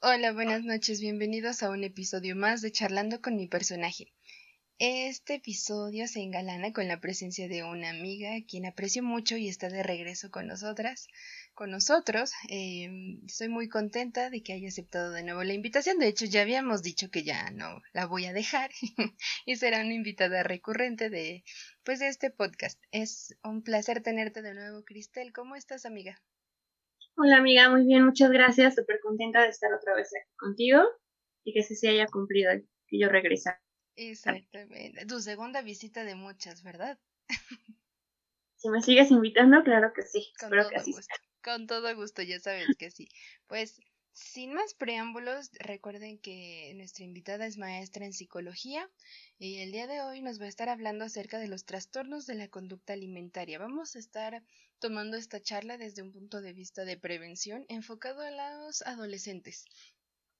[0.00, 4.12] Hola, buenas noches, bienvenidos a un episodio más de Charlando con mi personaje.
[4.78, 9.48] Este episodio se engalana con la presencia de una amiga a quien aprecio mucho y
[9.48, 11.08] está de regreso con nosotras,
[11.52, 12.30] con nosotros.
[12.48, 15.98] Em, estoy muy contenta de que haya aceptado de nuevo la invitación.
[15.98, 18.70] De hecho, ya habíamos dicho que ya no la voy a dejar
[19.46, 21.42] y será una invitada recurrente de,
[21.82, 22.80] pues, de este podcast.
[22.92, 25.32] Es un placer tenerte de nuevo, Cristel.
[25.32, 26.22] ¿Cómo estás, amiga?
[27.20, 27.68] Hola, amiga.
[27.68, 28.76] Muy bien, muchas gracias.
[28.76, 30.80] Súper contenta de estar otra vez aquí contigo
[31.42, 32.52] y que se haya cumplido
[32.86, 33.50] que yo regrese.
[33.96, 35.04] Exactamente.
[35.04, 36.96] Tu segunda visita de muchas, ¿verdad?
[38.54, 40.32] Si me sigues invitando, claro que sí.
[40.38, 41.14] Con Espero todo que así gusto.
[41.42, 43.08] Con todo gusto, ya sabes que sí.
[43.48, 43.80] Pues,
[44.18, 48.90] sin más preámbulos, recuerden que nuestra invitada es maestra en psicología
[49.38, 52.34] y el día de hoy nos va a estar hablando acerca de los trastornos de
[52.34, 53.58] la conducta alimentaria.
[53.58, 54.42] Vamos a estar
[54.80, 59.64] tomando esta charla desde un punto de vista de prevención enfocado a los adolescentes.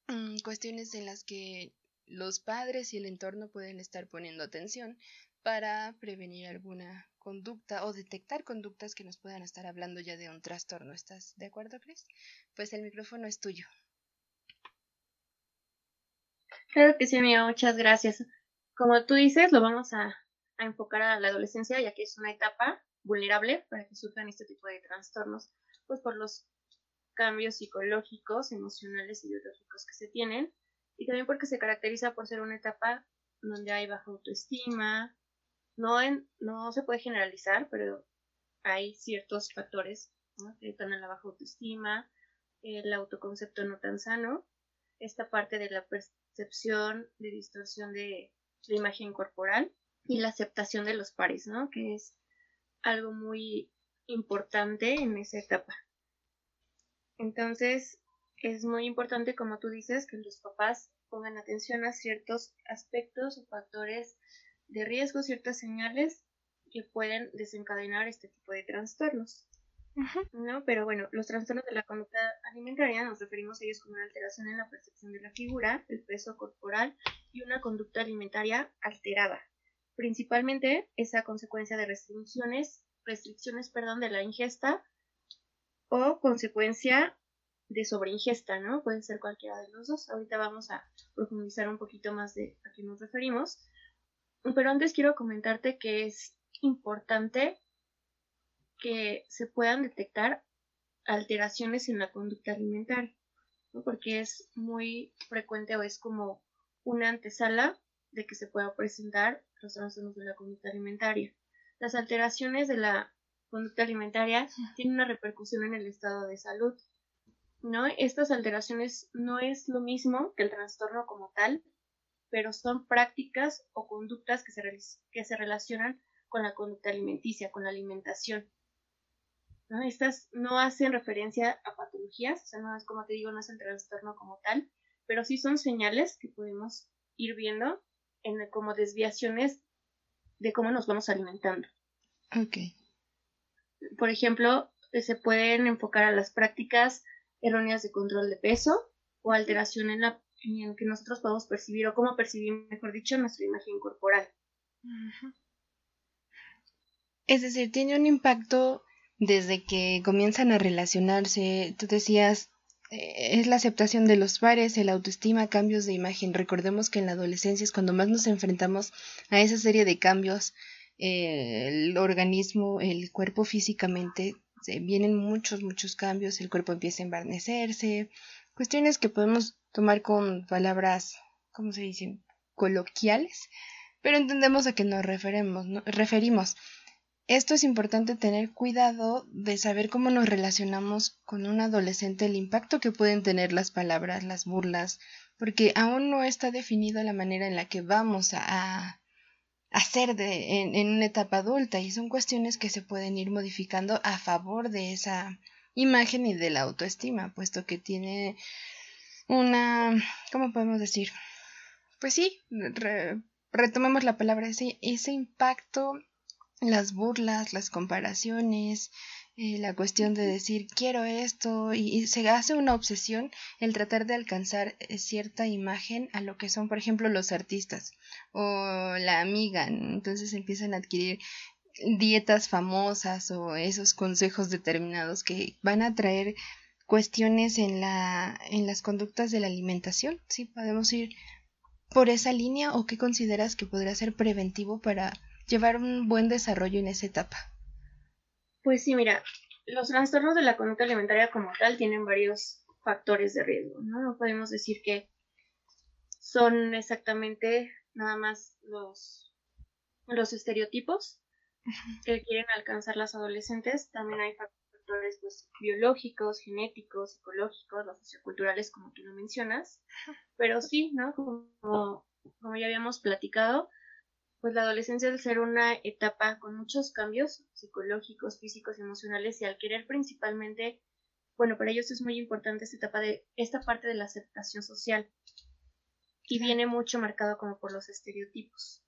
[0.09, 1.73] Mm, cuestiones en las que
[2.07, 4.99] los padres y el entorno pueden estar poniendo atención
[5.43, 10.41] para prevenir alguna conducta o detectar conductas que nos puedan estar hablando ya de un
[10.41, 10.93] trastorno.
[10.93, 12.07] ¿Estás de acuerdo, Chris?
[12.55, 13.67] Pues el micrófono es tuyo.
[16.73, 17.47] Claro que sí, amiga.
[17.47, 18.25] Muchas gracias.
[18.77, 20.17] Como tú dices, lo vamos a,
[20.59, 24.45] a enfocar a la adolescencia, ya que es una etapa vulnerable para que surjan este
[24.45, 25.51] tipo de trastornos,
[25.87, 26.47] pues por los
[27.15, 30.55] cambios psicológicos, emocionales y biológicos que se tienen
[30.97, 33.07] y también porque se caracteriza por ser una etapa
[33.41, 35.17] donde hay baja autoestima.
[35.77, 38.05] No, en, no se puede generalizar, pero
[38.65, 40.13] hay ciertos factores
[40.61, 42.11] que están en la baja autoestima,
[42.63, 44.47] el autoconcepto no tan sano,
[44.99, 45.87] esta parte de la
[46.39, 48.33] de distorsión de
[48.67, 49.73] la imagen corporal
[50.05, 51.71] y la aceptación de los pares, ¿no?
[51.71, 52.15] Que es
[52.83, 53.71] algo muy
[54.07, 55.75] importante en esa etapa.
[57.19, 57.99] Entonces,
[58.43, 63.47] es muy importante, como tú dices, que los papás pongan atención a ciertos aspectos o
[63.47, 64.17] factores
[64.69, 66.25] de riesgo, ciertas señales
[66.71, 69.48] que pueden desencadenar este tipo de trastornos.
[70.33, 70.65] ¿No?
[70.65, 72.19] Pero bueno, los trastornos de la conducta
[72.53, 76.05] alimentaria nos referimos a ellos como una alteración en la percepción de la figura, el
[76.05, 76.97] peso corporal
[77.33, 79.41] y una conducta alimentaria alterada.
[79.97, 84.85] Principalmente es a consecuencia de restricciones, restricciones, perdón, de la ingesta
[85.89, 87.19] o consecuencia
[87.69, 88.85] de sobreingesta, ¿no?
[88.85, 90.09] Pueden ser cualquiera de los dos.
[90.11, 90.85] Ahorita vamos a
[91.17, 93.69] profundizar un poquito más de a qué nos referimos.
[94.55, 97.61] Pero antes quiero comentarte que es importante
[98.79, 100.45] que se puedan detectar
[101.05, 103.15] alteraciones en la conducta alimentaria,
[103.73, 103.83] ¿no?
[103.83, 106.43] porque es muy frecuente o es como
[106.85, 107.79] una antesala
[108.11, 111.35] de que se pueda presentar los trastornos de la conducta alimentaria.
[111.79, 113.13] Las alteraciones de la
[113.51, 116.79] conducta alimentaria tienen una repercusión en el estado de salud
[117.63, 117.87] ¿no?
[117.87, 121.63] Estas alteraciones no es lo mismo que el trastorno como tal,
[122.31, 124.63] pero son prácticas o conductas que se,
[125.11, 128.49] que se relacionan con la conducta alimenticia, con la alimentación.
[129.69, 129.83] ¿No?
[129.83, 133.49] Estas no hacen referencia a patologías, o sea, no es como te digo, no es
[133.49, 134.71] el trastorno como tal,
[135.07, 137.83] pero sí son señales que podemos ir viendo
[138.23, 139.61] en, como desviaciones
[140.39, 141.69] de cómo nos vamos alimentando.
[142.37, 142.57] Ok.
[143.97, 147.05] Por ejemplo, se pueden enfocar a las prácticas
[147.41, 148.91] erróneas de control de peso
[149.23, 153.45] o alteración en la en que nosotros podemos percibir o cómo percibir, mejor dicho, nuestra
[153.45, 154.29] imagen corporal.
[157.27, 158.83] Es decir, tiene un impacto
[159.19, 161.75] desde que comienzan a relacionarse.
[161.79, 162.51] Tú decías,
[162.91, 166.35] eh, es la aceptación de los pares, el autoestima, cambios de imagen.
[166.35, 168.93] Recordemos que en la adolescencia es cuando más nos enfrentamos
[169.31, 170.55] a esa serie de cambios.
[170.99, 174.35] Eh, el organismo, el cuerpo físicamente
[174.81, 178.11] vienen muchos, muchos cambios, el cuerpo empieza a envarnecerse,
[178.55, 181.17] cuestiones que podemos tomar con palabras,
[181.53, 182.23] ¿cómo se dicen?
[182.59, 183.49] coloquiales,
[184.03, 186.57] pero entendemos a qué nos referimos, referimos.
[187.29, 192.81] Esto es importante tener cuidado de saber cómo nos relacionamos con un adolescente, el impacto
[192.81, 194.99] que pueden tener las palabras, las burlas,
[195.37, 199.03] porque aún no está definido la manera en la que vamos a,
[199.71, 204.01] hacer de, en, en, una etapa adulta y son cuestiones que se pueden ir modificando
[204.05, 205.39] a favor de esa
[205.75, 208.37] imagen y de la autoestima, puesto que tiene
[209.27, 211.11] una, ¿cómo podemos decir?
[212.01, 212.41] Pues sí,
[213.53, 215.93] retomemos la palabra, ese impacto,
[216.61, 218.91] las burlas, las comparaciones,
[219.37, 224.15] eh, la cuestión de decir quiero esto y, se hace una obsesión el tratar de
[224.15, 227.93] alcanzar eh, cierta imagen a lo que son por ejemplo los artistas
[228.33, 231.21] o la amiga entonces empiezan a adquirir
[231.99, 236.35] dietas famosas o esos consejos determinados que van a traer
[236.87, 240.21] cuestiones en, la, en las conductas de la alimentación.
[240.29, 240.47] ¿Sí?
[240.47, 241.15] ¿Podemos ir
[241.91, 245.13] por esa línea o qué consideras que podría ser preventivo para
[245.49, 247.37] llevar un buen desarrollo en esa etapa?
[248.63, 249.23] Pues sí, mira,
[249.67, 254.01] los trastornos de la conducta alimentaria como tal tienen varios factores de riesgo, ¿no?
[254.03, 255.11] No podemos decir que
[256.21, 259.35] son exactamente nada más los,
[260.07, 261.21] los estereotipos
[262.05, 263.91] que quieren alcanzar las adolescentes.
[263.91, 269.83] También hay factores pues, biológicos, genéticos, psicológicos, los socioculturales, como tú lo mencionas.
[270.37, 271.15] Pero sí, ¿no?
[271.15, 272.07] Como,
[272.41, 273.69] como ya habíamos platicado,
[274.41, 279.59] pues la adolescencia al ser una etapa con muchos cambios psicológicos, físicos, emocionales y al
[279.59, 280.81] querer principalmente,
[281.37, 285.11] bueno, para ellos es muy importante esta etapa de esta parte de la aceptación social
[286.29, 288.85] y viene mucho marcado como por los estereotipos.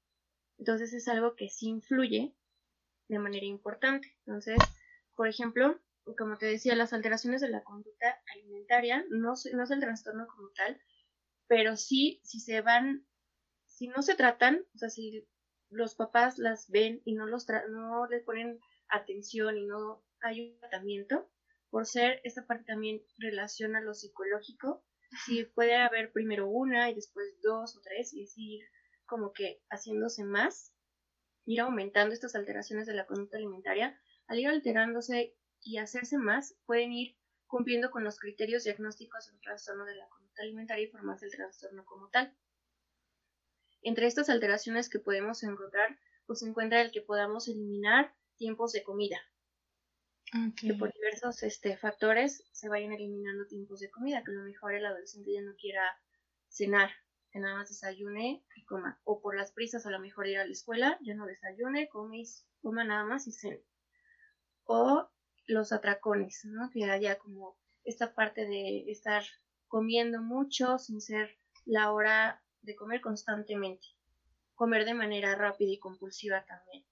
[0.58, 2.36] Entonces es algo que sí influye
[3.08, 4.16] de manera importante.
[4.26, 4.58] Entonces,
[5.16, 5.80] por ejemplo,
[6.16, 10.50] como te decía, las alteraciones de la conducta alimentaria no, no es el trastorno como
[10.50, 10.80] tal,
[11.46, 13.06] pero sí, si se van,
[13.66, 15.26] si no se tratan, o sea, si
[15.70, 20.58] los papás las ven y no, los no les ponen atención y no hay un
[20.58, 21.30] tratamiento,
[21.70, 24.84] por ser esta parte también relaciona lo psicológico,
[25.24, 28.64] si puede haber primero una y después dos o tres y así ir
[29.06, 30.74] como que haciéndose más,
[31.46, 36.92] ir aumentando estas alteraciones de la conducta alimentaria, al ir alterándose y hacerse más, pueden
[36.92, 41.32] ir cumpliendo con los criterios diagnósticos del trastorno de la conducta alimentaria y formarse el
[41.32, 42.36] trastorno como tal.
[43.82, 48.82] Entre estas alteraciones que podemos encontrar, pues se encuentra el que podamos eliminar tiempos de
[48.82, 49.20] comida.
[50.56, 54.74] Que por diversos este, factores se vayan eliminando tiempos de comida, que a lo mejor
[54.74, 55.82] el adolescente ya no quiera
[56.48, 56.90] cenar,
[57.32, 59.00] que nada más desayune y coma.
[59.02, 62.22] O por las prisas a lo mejor ir a la escuela, ya no desayune, come,
[62.62, 63.64] coma nada más y cene.
[64.64, 65.10] O
[65.46, 66.70] los atracones, ¿no?
[66.70, 69.24] Que haya como esta parte de estar
[69.66, 73.86] comiendo mucho sin ser la hora de comer constantemente,
[74.54, 76.84] comer de manera rápida y compulsiva también.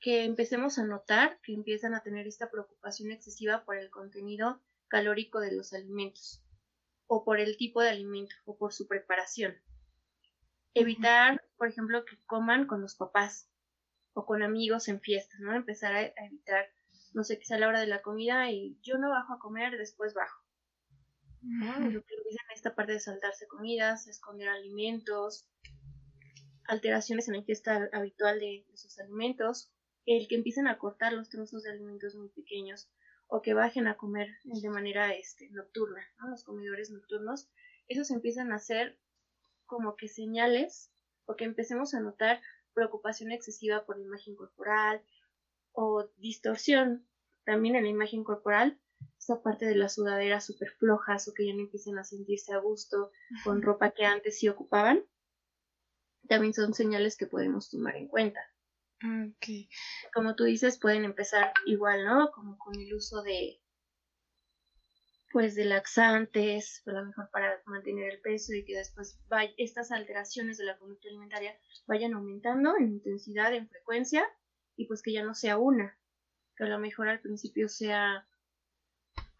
[0.00, 5.40] Que empecemos a notar que empiezan a tener esta preocupación excesiva por el contenido calórico
[5.40, 6.44] de los alimentos,
[7.06, 9.56] o por el tipo de alimento, o por su preparación.
[10.74, 13.48] Evitar, por ejemplo, que coman con los papás
[14.14, 15.54] o con amigos en fiestas, ¿no?
[15.54, 16.66] Empezar a, evitar,
[17.12, 19.76] no sé, que sea la hora de la comida y yo no bajo a comer,
[19.78, 20.42] después bajo
[22.62, 25.48] esta parte de saltarse comidas, esconder alimentos,
[26.64, 29.72] alteraciones en la ingesta habitual de, sus alimentos,
[30.06, 32.88] el que empiecen a cortar los trozos de alimentos muy pequeños
[33.26, 37.50] o que bajen a comer de manera este, nocturna, los comedores nocturnos,
[37.88, 38.96] esos empiezan a ser
[39.66, 40.92] como que señales
[41.24, 42.40] o que empecemos a notar
[42.74, 45.02] preocupación excesiva por la imagen corporal
[45.72, 47.08] o distorsión
[47.44, 48.78] también en la imagen corporal
[49.18, 52.58] esa parte de las sudaderas súper flojas o que ya no empiecen a sentirse a
[52.58, 53.12] gusto
[53.44, 55.04] con ropa que antes sí ocupaban,
[56.28, 58.40] también son señales que podemos tomar en cuenta.
[59.36, 59.68] Okay.
[60.14, 62.30] Como tú dices, pueden empezar igual, ¿no?
[62.30, 63.60] Como con el uso de,
[65.32, 69.90] pues, de laxantes, a lo mejor para mantener el peso y que después vaya, estas
[69.90, 74.24] alteraciones de la conducta alimentaria vayan aumentando en intensidad, en frecuencia,
[74.76, 75.98] y pues que ya no sea una,
[76.56, 78.26] que a lo mejor al principio sea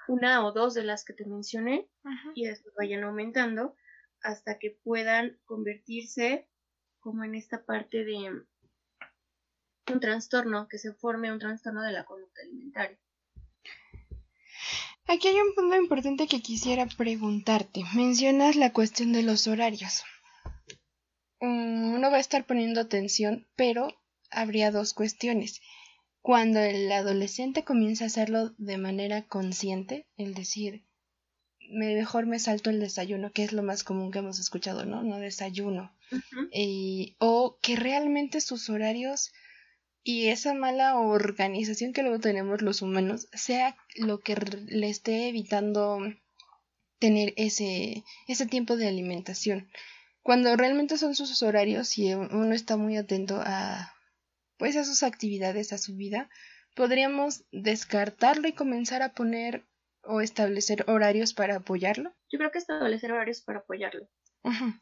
[0.09, 1.89] una o dos de las que te mencioné
[2.35, 3.77] y después vayan aumentando
[4.23, 6.49] hasta que puedan convertirse
[7.01, 8.44] como en esta parte de
[9.93, 12.99] un trastorno, que se forme un trastorno de la conducta alimentaria.
[15.09, 17.82] Aquí hay un punto importante que quisiera preguntarte.
[17.94, 20.05] Mencionas la cuestión de los horarios.
[21.41, 23.89] Mm, uno va a estar poniendo atención, pero
[24.31, 25.61] habría dos cuestiones.
[26.22, 30.84] Cuando el adolescente comienza a hacerlo de manera consciente, el decir,
[31.69, 35.02] mejor me salto el desayuno, que es lo más común que hemos escuchado, ¿no?
[35.02, 35.93] No desayuno.
[37.19, 39.32] o que realmente sus horarios
[40.05, 44.36] y esa mala organización que luego tenemos los humanos sea lo que
[44.67, 46.00] le esté evitando
[46.98, 49.69] tener ese, ese tiempo de alimentación.
[50.22, 53.93] Cuando realmente son sus horarios y uno está muy atento a
[54.56, 56.29] pues a sus actividades, a su vida,
[56.75, 59.67] podríamos descartarlo y comenzar a poner
[60.05, 62.15] o establecer horarios para apoyarlo.
[62.31, 64.09] Yo creo que establecer horarios para apoyarlo.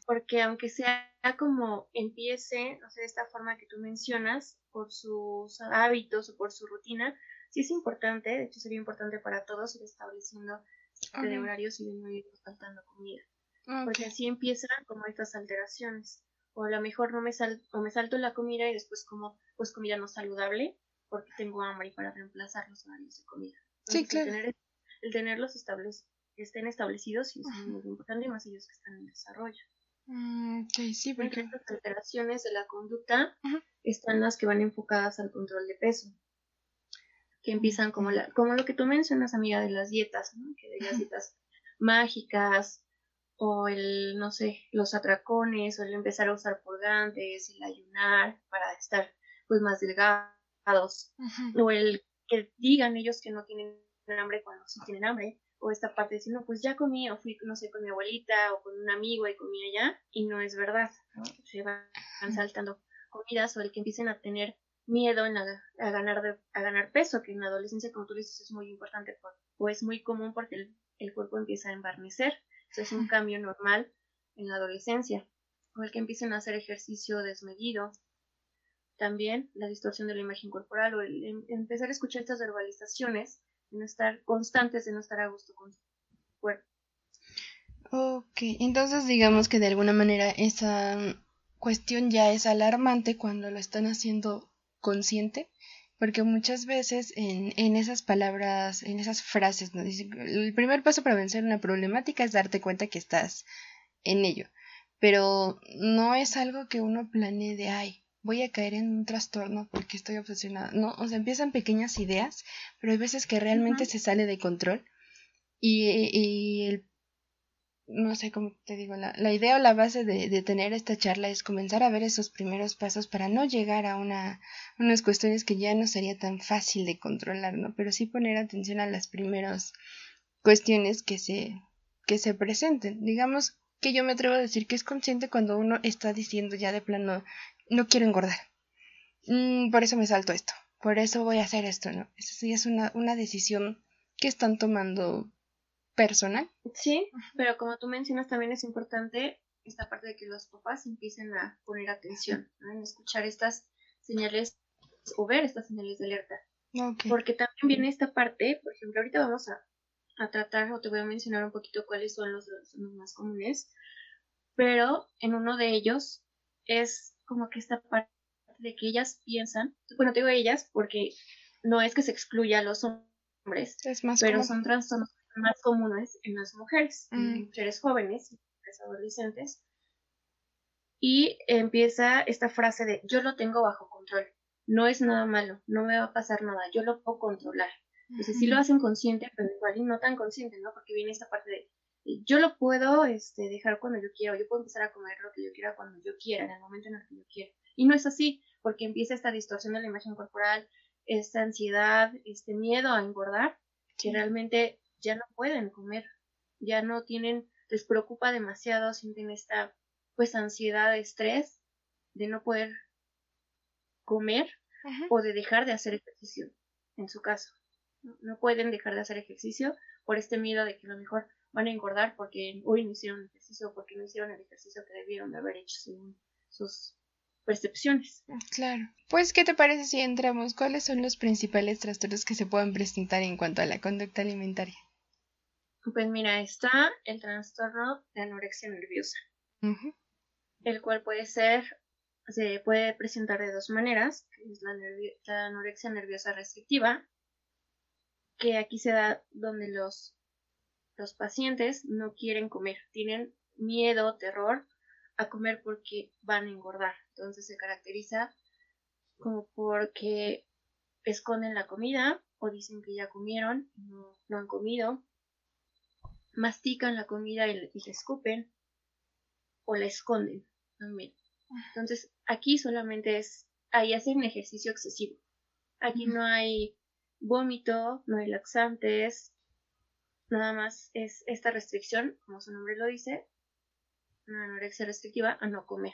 [0.07, 5.61] Porque aunque sea como empiece, no sé, de esta forma que tú mencionas, por sus
[5.61, 7.15] hábitos o por su rutina,
[7.49, 10.63] sí es importante, de hecho sería importante para todos ir estableciendo
[11.21, 13.21] de horarios y de no ir faltando comida.
[13.85, 16.23] Porque así empiezan como estas alteraciones
[16.53, 19.39] o a lo mejor no me sal o me salto la comida y después como
[19.61, 20.75] pues comida no saludable
[21.07, 23.57] porque tengo hambre para reemplazar los horarios de comida.
[23.85, 24.31] sí, claro.
[24.31, 24.55] Tener
[25.03, 29.63] el tenerlos establecidos estén establecidos y es muy importante, más ellos que están en desarrollo.
[30.07, 30.65] Mm,
[30.95, 31.43] sí, porque...
[31.43, 33.37] Las alteraciones de la conducta
[33.83, 36.09] están las que van enfocadas al control de peso,
[37.43, 40.55] que empiezan como, la, como lo que tú mencionas, amiga, de las dietas, ¿no?
[40.59, 41.37] que de las dietas
[41.77, 42.83] mágicas,
[43.35, 48.73] o el, no sé, los atracones, o el empezar a usar purgantes, el ayunar para
[48.73, 49.13] estar
[49.51, 51.13] pues más delgados,
[51.55, 53.77] o el que digan ellos que no tienen
[54.17, 57.17] hambre cuando sí tienen hambre, o esta parte de decir, no, pues ya comí, o
[57.17, 60.39] fui, no sé, con mi abuelita o con un amigo y comí allá, y no
[60.39, 60.89] es verdad,
[61.43, 61.83] Se van
[62.33, 64.55] saltando comidas o el que empiecen a tener
[64.85, 65.43] miedo en a,
[65.79, 69.17] ganar a ganar peso, que en la adolescencia, como tú dices, es muy importante
[69.57, 73.91] o es muy común porque el, cuerpo empieza a embarnecer, eso es un cambio normal
[74.37, 75.27] en la adolescencia,
[75.75, 77.91] o el que empiecen a hacer ejercicio desmedido,
[79.01, 83.41] también la distorsión de la imagen corporal o el em, empezar a escuchar estas verbalizaciones
[83.71, 85.79] de no estar constantes, de no estar a gusto con su
[86.39, 86.63] cuerpo.
[87.91, 90.99] Ok, entonces digamos que de alguna manera esa
[91.57, 95.49] cuestión ya es alarmante cuando lo están haciendo consciente,
[95.97, 99.81] porque muchas veces en, en esas palabras, en esas frases, ¿no?
[99.81, 103.45] el primer paso para vencer una problemática es darte cuenta que estás
[104.03, 104.47] en ello,
[104.99, 109.67] pero no es algo que uno planee de, ay, voy a caer en un trastorno
[109.71, 110.71] porque estoy obsesionada.
[110.73, 112.43] No, o sea, empiezan pequeñas ideas,
[112.79, 114.85] pero hay veces que realmente se sale de control
[115.59, 116.85] y, y, el,
[117.87, 120.95] no sé cómo te digo, la, la idea o la base de, de, tener esta
[120.95, 124.39] charla es comenzar a ver esos primeros pasos para no llegar a una,
[124.79, 127.75] unas cuestiones que ya no sería tan fácil de controlar, ¿no?
[127.75, 129.73] Pero sí poner atención a las primeras
[130.41, 131.55] cuestiones que se,
[132.07, 133.03] que se presenten.
[133.03, 136.71] Digamos que yo me atrevo a decir que es consciente cuando uno está diciendo ya
[136.71, 137.23] de plano
[137.69, 138.37] no quiero engordar.
[139.27, 140.53] Mm, por eso me salto esto.
[140.81, 142.09] Por eso voy a hacer esto, ¿no?
[142.17, 143.83] Eso sí es una, una decisión
[144.17, 145.31] que están tomando
[145.95, 146.49] personal.
[146.73, 151.33] Sí, pero como tú mencionas, también es importante esta parte de que los papás empiecen
[151.35, 152.73] a poner atención, ¿no?
[152.73, 153.67] en escuchar estas
[153.99, 154.57] señales
[155.17, 156.35] o ver estas señales de alerta.
[157.09, 159.63] Porque también viene esta parte, por ejemplo, ahorita vamos a,
[160.17, 163.71] a tratar o te voy a mencionar un poquito cuáles son los, los más comunes,
[164.55, 166.23] pero en uno de ellos
[166.65, 168.11] es como que esta parte
[168.57, 171.09] de que ellas piensan, bueno, te digo ellas porque
[171.63, 173.77] no es que se excluya a los hombres,
[174.19, 177.45] pero son trastornos más comunes en las mujeres, en mm.
[177.45, 179.63] mujeres jóvenes, mujeres adolescentes.
[180.99, 184.27] Y empieza esta frase de yo lo tengo bajo control,
[184.67, 187.69] no es nada malo, no me va a pasar nada, yo lo puedo controlar.
[188.09, 190.73] Entonces sí lo hacen consciente, pero igual y no tan consciente, ¿no?
[190.73, 191.71] Porque viene esta parte de
[192.25, 195.43] yo lo puedo este, dejar cuando yo quiera, yo puedo empezar a comer lo que
[195.43, 197.51] yo quiera cuando yo quiera, en el momento en el que yo quiera.
[197.75, 200.67] Y no es así, porque empieza esta distorsión de la imagen corporal,
[201.05, 203.57] esta ansiedad, este miedo a engordar,
[203.97, 206.05] que realmente ya no pueden comer,
[206.59, 209.75] ya no tienen, les preocupa demasiado, sienten esta
[210.15, 211.59] pues ansiedad, estrés
[212.13, 212.71] de no poder
[214.03, 214.49] comer
[215.09, 216.51] o de dejar de hacer ejercicio,
[216.97, 217.55] en su caso.
[218.21, 219.75] No pueden dejar de hacer ejercicio
[220.05, 223.25] por este miedo de que a lo mejor van a engordar porque hoy no hicieron
[223.25, 226.17] ejercicio porque no hicieron el ejercicio que debieron de haber hecho según
[226.49, 226.95] sus
[227.45, 228.23] percepciones.
[228.51, 228.83] Claro.
[229.09, 230.53] Pues, ¿qué te parece si entramos?
[230.53, 234.77] ¿Cuáles son los principales trastornos que se pueden presentar en cuanto a la conducta alimentaria?
[235.93, 239.17] Pues mira, está el trastorno de anorexia nerviosa,
[240.63, 241.63] el cual puede ser,
[242.27, 244.73] se puede presentar de dos maneras, que es la,
[245.25, 247.03] la anorexia nerviosa restrictiva,
[248.37, 250.15] que aquí se da donde los
[251.01, 254.67] los pacientes no quieren comer, tienen miedo, terror
[255.17, 256.93] a comer porque van a engordar.
[257.09, 258.31] Entonces se caracteriza
[259.17, 260.45] como porque
[261.03, 265.03] esconden la comida o dicen que ya comieron y no, han comido,
[266.33, 268.51] mastican la comida y, y la escupen
[269.65, 270.45] o la esconden
[270.77, 271.15] también.
[271.69, 275.17] Entonces aquí solamente es, ahí hacen ejercicio excesivo.
[275.79, 276.77] Aquí no hay
[277.19, 279.30] vómito, no hay laxantes,
[280.31, 283.27] Nada más es esta restricción, como su nombre lo dice,
[284.27, 285.91] una anorexia restrictiva a no comer.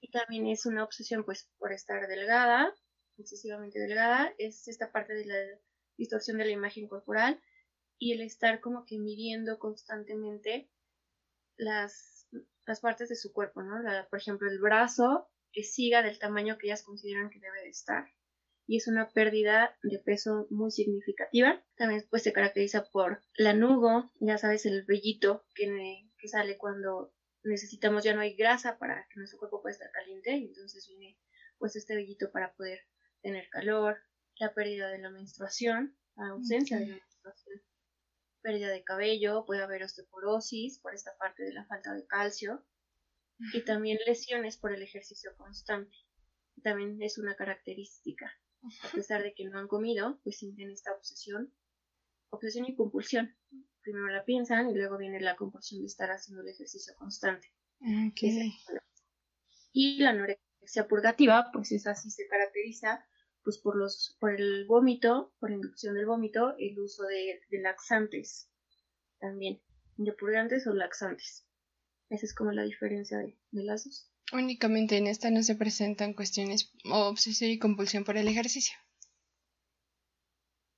[0.00, 2.72] Y también es una obsesión pues por estar delgada,
[3.18, 5.34] excesivamente delgada, es esta parte de la
[5.96, 7.42] distorsión de la imagen corporal
[7.98, 10.70] y el estar como que midiendo constantemente
[11.56, 12.28] las,
[12.66, 13.82] las partes de su cuerpo, ¿no?
[14.08, 18.08] por ejemplo, el brazo que siga del tamaño que ellas consideran que debe de estar
[18.68, 21.64] y es una pérdida de peso muy significativa.
[21.76, 28.04] También pues se caracteriza por lanugo, ya sabes, el vellito que, que sale cuando necesitamos,
[28.04, 31.18] ya no hay grasa para que nuestro cuerpo pueda estar caliente y entonces viene
[31.56, 32.80] pues este vellito para poder
[33.22, 33.96] tener calor,
[34.38, 37.62] la pérdida de la menstruación, la ausencia de la menstruación
[38.42, 42.64] pérdida de cabello, puede haber osteoporosis por esta parte de la falta de calcio
[43.52, 45.96] y también lesiones por el ejercicio constante.
[46.62, 48.32] También es una característica.
[48.62, 51.52] A pesar de que no han comido, pues sienten esta obsesión,
[52.30, 53.36] obsesión y compulsión.
[53.82, 57.52] Primero la piensan y luego viene la compulsión de estar haciendo el ejercicio constante.
[59.72, 63.06] Y la anorexia purgativa, pues es así se caracteriza
[63.44, 68.50] pues por los por el vómito, por la inducción del vómito, el uso de, laxantes
[69.20, 69.62] también,
[69.96, 71.46] de purgantes o laxantes.
[72.10, 74.10] Esa es como la diferencia de, de las dos.
[74.32, 78.76] Únicamente en esta no se presentan cuestiones o obsesión y compulsión por el ejercicio.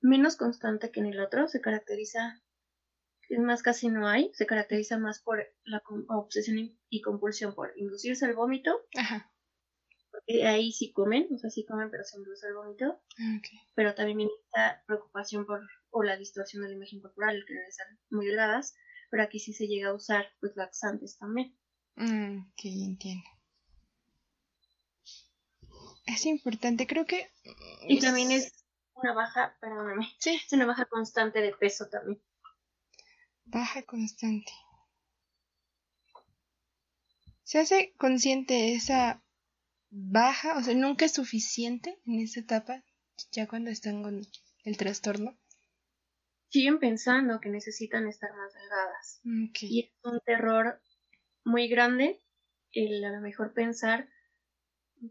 [0.00, 2.42] Menos constante que en el otro, se caracteriza,
[3.28, 8.24] es más casi no hay, se caracteriza más por la obsesión y compulsión por inducirse
[8.24, 8.70] el vómito.
[8.96, 9.32] Ajá.
[10.12, 13.02] Porque ahí sí comen, o sea, sí comen, pero se induce el vómito.
[13.74, 17.86] Pero también viene esta preocupación por, o la distorsión de la imagen corporal, querer estar
[18.10, 18.74] muy delgadas,
[19.10, 21.56] pero aquí sí se llega a usar, pues, laxantes también.
[21.96, 23.39] Mm, ok, entiendo
[26.14, 27.30] es importante, creo que...
[27.88, 28.52] Y también es
[28.94, 30.40] una baja, perdóname, sí.
[30.44, 32.22] es una baja constante de peso también.
[33.44, 34.52] Baja constante.
[37.42, 39.24] ¿Se hace consciente esa
[39.90, 40.56] baja?
[40.56, 42.84] O sea, nunca es suficiente en esa etapa,
[43.32, 44.22] ya cuando están con
[44.64, 45.36] el trastorno.
[46.48, 49.20] Siguen pensando que necesitan estar más delgadas.
[49.62, 50.80] Y es un terror
[51.44, 52.22] muy grande
[52.72, 54.08] el a lo mejor pensar,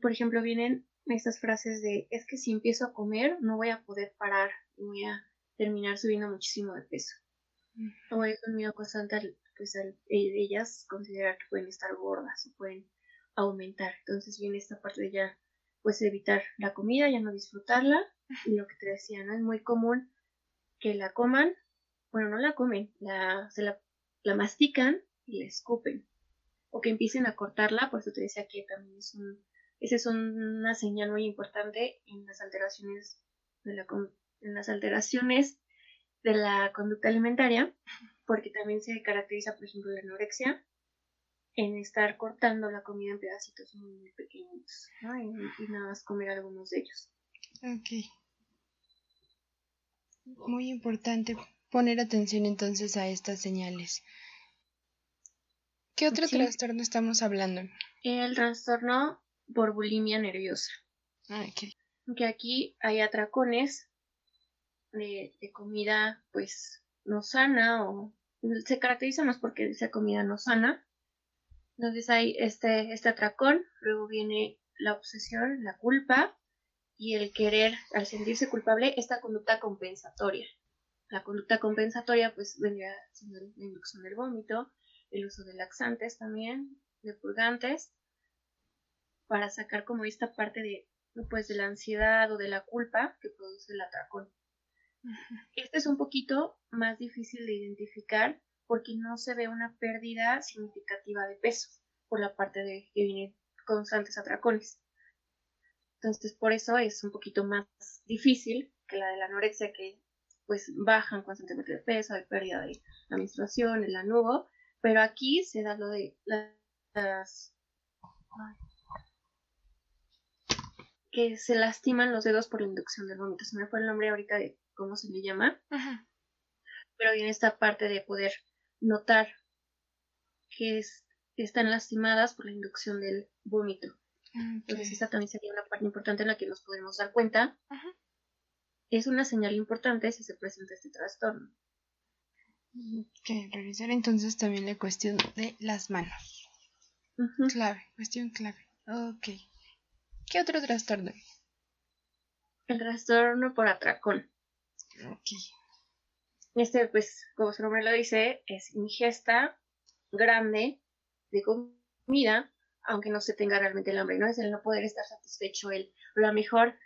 [0.01, 3.81] por ejemplo, vienen estas frases de es que si empiezo a comer no voy a
[3.83, 5.25] poder parar y voy a
[5.57, 7.15] terminar subiendo muchísimo de peso.
[8.11, 12.89] O es un miedo constante pues al, ellas considerar que pueden estar gordas o pueden
[13.35, 13.93] aumentar.
[13.99, 15.37] Entonces viene esta parte de ya
[15.81, 18.01] pues evitar la comida, ya no disfrutarla
[18.45, 19.33] y lo que te decía, ¿no?
[19.33, 20.11] Es muy común
[20.79, 21.53] que la coman,
[22.11, 23.81] bueno, no la comen, la, se la,
[24.23, 26.05] la mastican y la escupen.
[26.69, 29.43] O que empiecen a cortarla, por eso te decía que también es un
[29.79, 33.21] esa es una señal muy importante en las alteraciones
[33.63, 33.87] de la,
[34.41, 35.57] en las alteraciones
[36.23, 37.73] de la conducta alimentaria,
[38.25, 40.63] porque también se caracteriza, por ejemplo, la anorexia
[41.55, 46.79] en estar cortando la comida en pedacitos muy, pequeños y, nada más comer algunos de
[46.79, 47.09] ellos.
[47.63, 48.05] Ok.
[50.47, 51.35] Muy importante
[51.69, 54.03] poner atención entonces a estas señales.
[55.95, 57.61] ¿Qué otro trastorno estamos hablando?
[58.03, 59.19] El trastorno
[59.53, 60.71] por bulimia nerviosa.
[61.29, 61.45] Ah,
[62.15, 63.89] que aquí hay atracones
[64.91, 68.15] de, comida pues no sana o
[68.65, 70.85] se caracteriza más porque dice comida no sana.
[71.77, 76.37] Entonces hay este, este atracón, luego viene la obsesión, la culpa
[76.97, 80.45] y el querer, al sentirse culpable, esta conducta compensatoria.
[81.09, 84.71] La conducta compensatoria pues vendría siendo la inducción del vómito,
[85.11, 87.93] el uso de laxantes también, de purgantes
[89.29, 90.89] para sacar como esta parte de,
[91.29, 94.27] pues, de la ansiedad o de la culpa que produce el atracón.
[95.55, 101.27] Este es un poquito más difícil de identificar porque no se ve una pérdida significativa
[101.27, 101.69] de peso
[102.09, 104.81] por la parte de que vienen constantes atracones.
[106.01, 107.67] Entonces, por eso es un poquito más
[108.05, 110.01] difícil que la de la anorexia, que
[110.47, 114.49] pues bajan constantemente de peso, hay pérdida de la menstruación, el anugo,
[114.81, 117.53] pero aquí se da lo de las
[121.11, 123.45] que se lastiman los dedos por la inducción del vómito.
[123.45, 125.61] Se me fue el nombre ahorita de cómo se le llama.
[126.97, 128.33] Pero viene esta parte de poder
[128.81, 129.27] notar
[130.49, 130.81] que,
[131.37, 133.87] están lastimadas por la inducción del vómito.
[134.33, 137.57] Entonces esta también sería una parte importante en la que nos podemos dar cuenta.
[138.89, 141.49] Es una señal importante si se presenta este trastorno.
[142.75, 146.49] Ok, revisar entonces también la cuestión de las manos.
[147.53, 148.67] Clave, cuestión clave.
[148.87, 149.29] Ok.
[150.29, 151.11] ¿Qué otro trastorno?
[152.67, 154.29] El trastorno por atracón.
[156.53, 159.59] Este, pues, como su nombre lo dice, es ingesta
[160.11, 160.81] grande
[161.31, 164.27] de comida, aunque no se tenga realmente el hambre, ¿no?
[164.27, 166.77] Es el no poder estar satisfecho, el, a lo mejor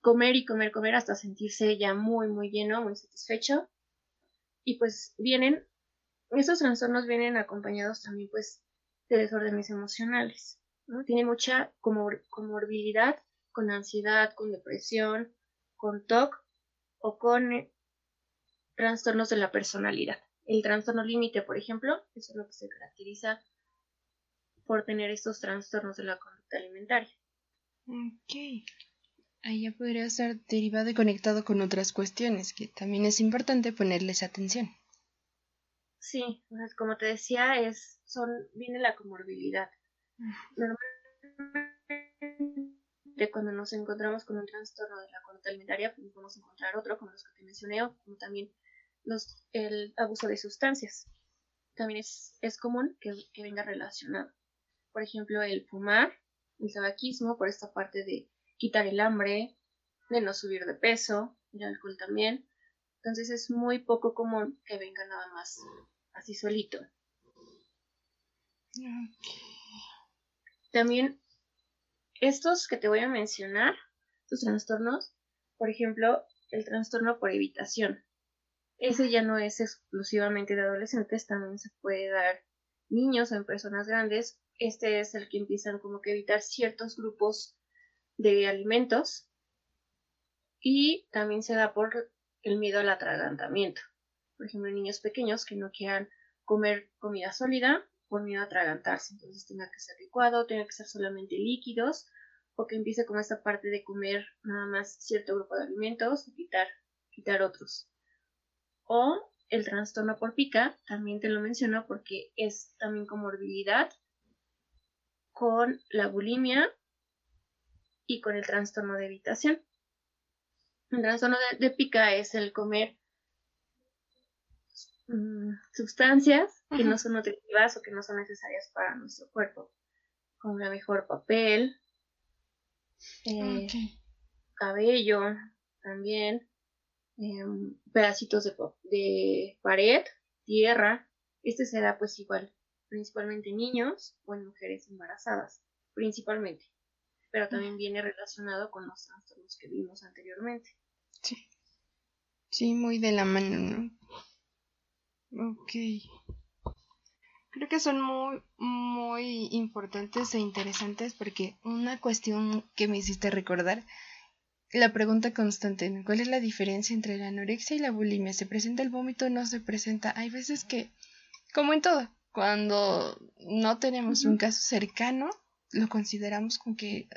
[0.00, 3.68] comer y comer, comer hasta sentirse ya muy, muy lleno, muy satisfecho.
[4.64, 5.66] Y pues vienen,
[6.30, 8.62] estos trastornos vienen acompañados también pues
[9.10, 10.59] de desórdenes emocionales.
[11.06, 13.22] Tiene mucha comorbilidad
[13.52, 15.34] con ansiedad, con depresión,
[15.76, 16.36] con TOC
[16.98, 17.72] o con eh,
[18.76, 20.18] trastornos de la personalidad.
[20.44, 23.40] El trastorno límite, por ejemplo, es lo que se caracteriza
[24.66, 27.10] por tener estos trastornos de la conducta alimentaria.
[27.86, 28.64] Ok.
[29.42, 34.22] Ahí ya podría estar derivado y conectado con otras cuestiones, que también es importante ponerles
[34.22, 34.68] atención.
[35.98, 36.44] Sí,
[36.76, 39.70] como te decía, es, son, viene la comorbilidad.
[40.56, 40.90] Normalmente
[43.32, 47.10] cuando nos encontramos con un trastorno de la conducta alimentaria, pues podemos encontrar otro, como
[47.10, 48.50] los que te mencioné, o como también
[49.04, 51.08] los, el abuso de sustancias.
[51.74, 54.32] También es, es común que, que venga relacionado.
[54.92, 56.12] Por ejemplo, el fumar,
[56.58, 59.56] el tabaquismo, por esta parte de quitar el hambre,
[60.10, 62.48] de no subir de peso, el alcohol también.
[62.96, 65.58] Entonces es muy poco común que venga nada más
[66.12, 66.78] así solito.
[70.72, 71.20] También
[72.20, 73.74] estos que te voy a mencionar,
[74.24, 75.12] estos trastornos,
[75.56, 78.04] por ejemplo, el trastorno por evitación.
[78.78, 82.40] Ese ya no es exclusivamente de adolescentes, también se puede dar
[82.88, 84.40] niños o en personas grandes.
[84.58, 87.56] Este es el que empiezan como que evitar ciertos grupos
[88.16, 89.28] de alimentos
[90.60, 93.80] y también se da por el miedo al atragantamiento.
[94.36, 96.08] Por ejemplo, niños pequeños que no quieran
[96.44, 99.14] comer comida sólida por miedo a atragantarse.
[99.14, 102.10] Entonces tenga que ser licuado, tenga que ser solamente líquidos
[102.56, 106.34] o que empiece con esta parte de comer nada más cierto grupo de alimentos y
[106.34, 106.66] quitar,
[107.10, 107.88] quitar otros.
[108.84, 113.90] O el trastorno por pica, también te lo menciono porque es también comorbilidad
[115.32, 116.68] con la bulimia
[118.06, 119.62] y con el trastorno de evitación.
[120.90, 122.98] El trastorno de, pica es el comer
[125.06, 129.72] mm, sustancias que no son nutritivas o que no son necesarias para nuestro cuerpo,
[130.38, 131.80] como la mejor papel,
[133.24, 133.66] eh,
[134.54, 135.20] cabello
[135.82, 136.48] también,
[137.16, 138.54] em, pedacitos de,
[138.84, 140.04] de pared,
[140.44, 141.08] tierra.
[141.42, 142.52] Este será pues igual,
[142.88, 145.62] principalmente niños o en mujeres embarazadas,
[145.94, 146.70] principalmente
[147.30, 150.76] pero también viene relacionado con los trastornos que vimos anteriormente.
[151.22, 151.36] Sí.
[152.48, 153.90] Sí, muy de la mano,
[155.30, 155.52] ¿no?
[155.52, 155.72] Ok.
[157.50, 163.82] Creo que son muy, muy importantes e interesantes porque una cuestión que me hiciste recordar,
[164.72, 168.32] la pregunta constante, ¿cuál es la diferencia entre la anorexia y la bulimia?
[168.32, 170.12] ¿Se presenta el vómito o no se presenta?
[170.16, 170.90] Hay veces que,
[171.52, 175.30] como en todo, cuando no tenemos un caso cercano,
[175.72, 177.08] lo consideramos como que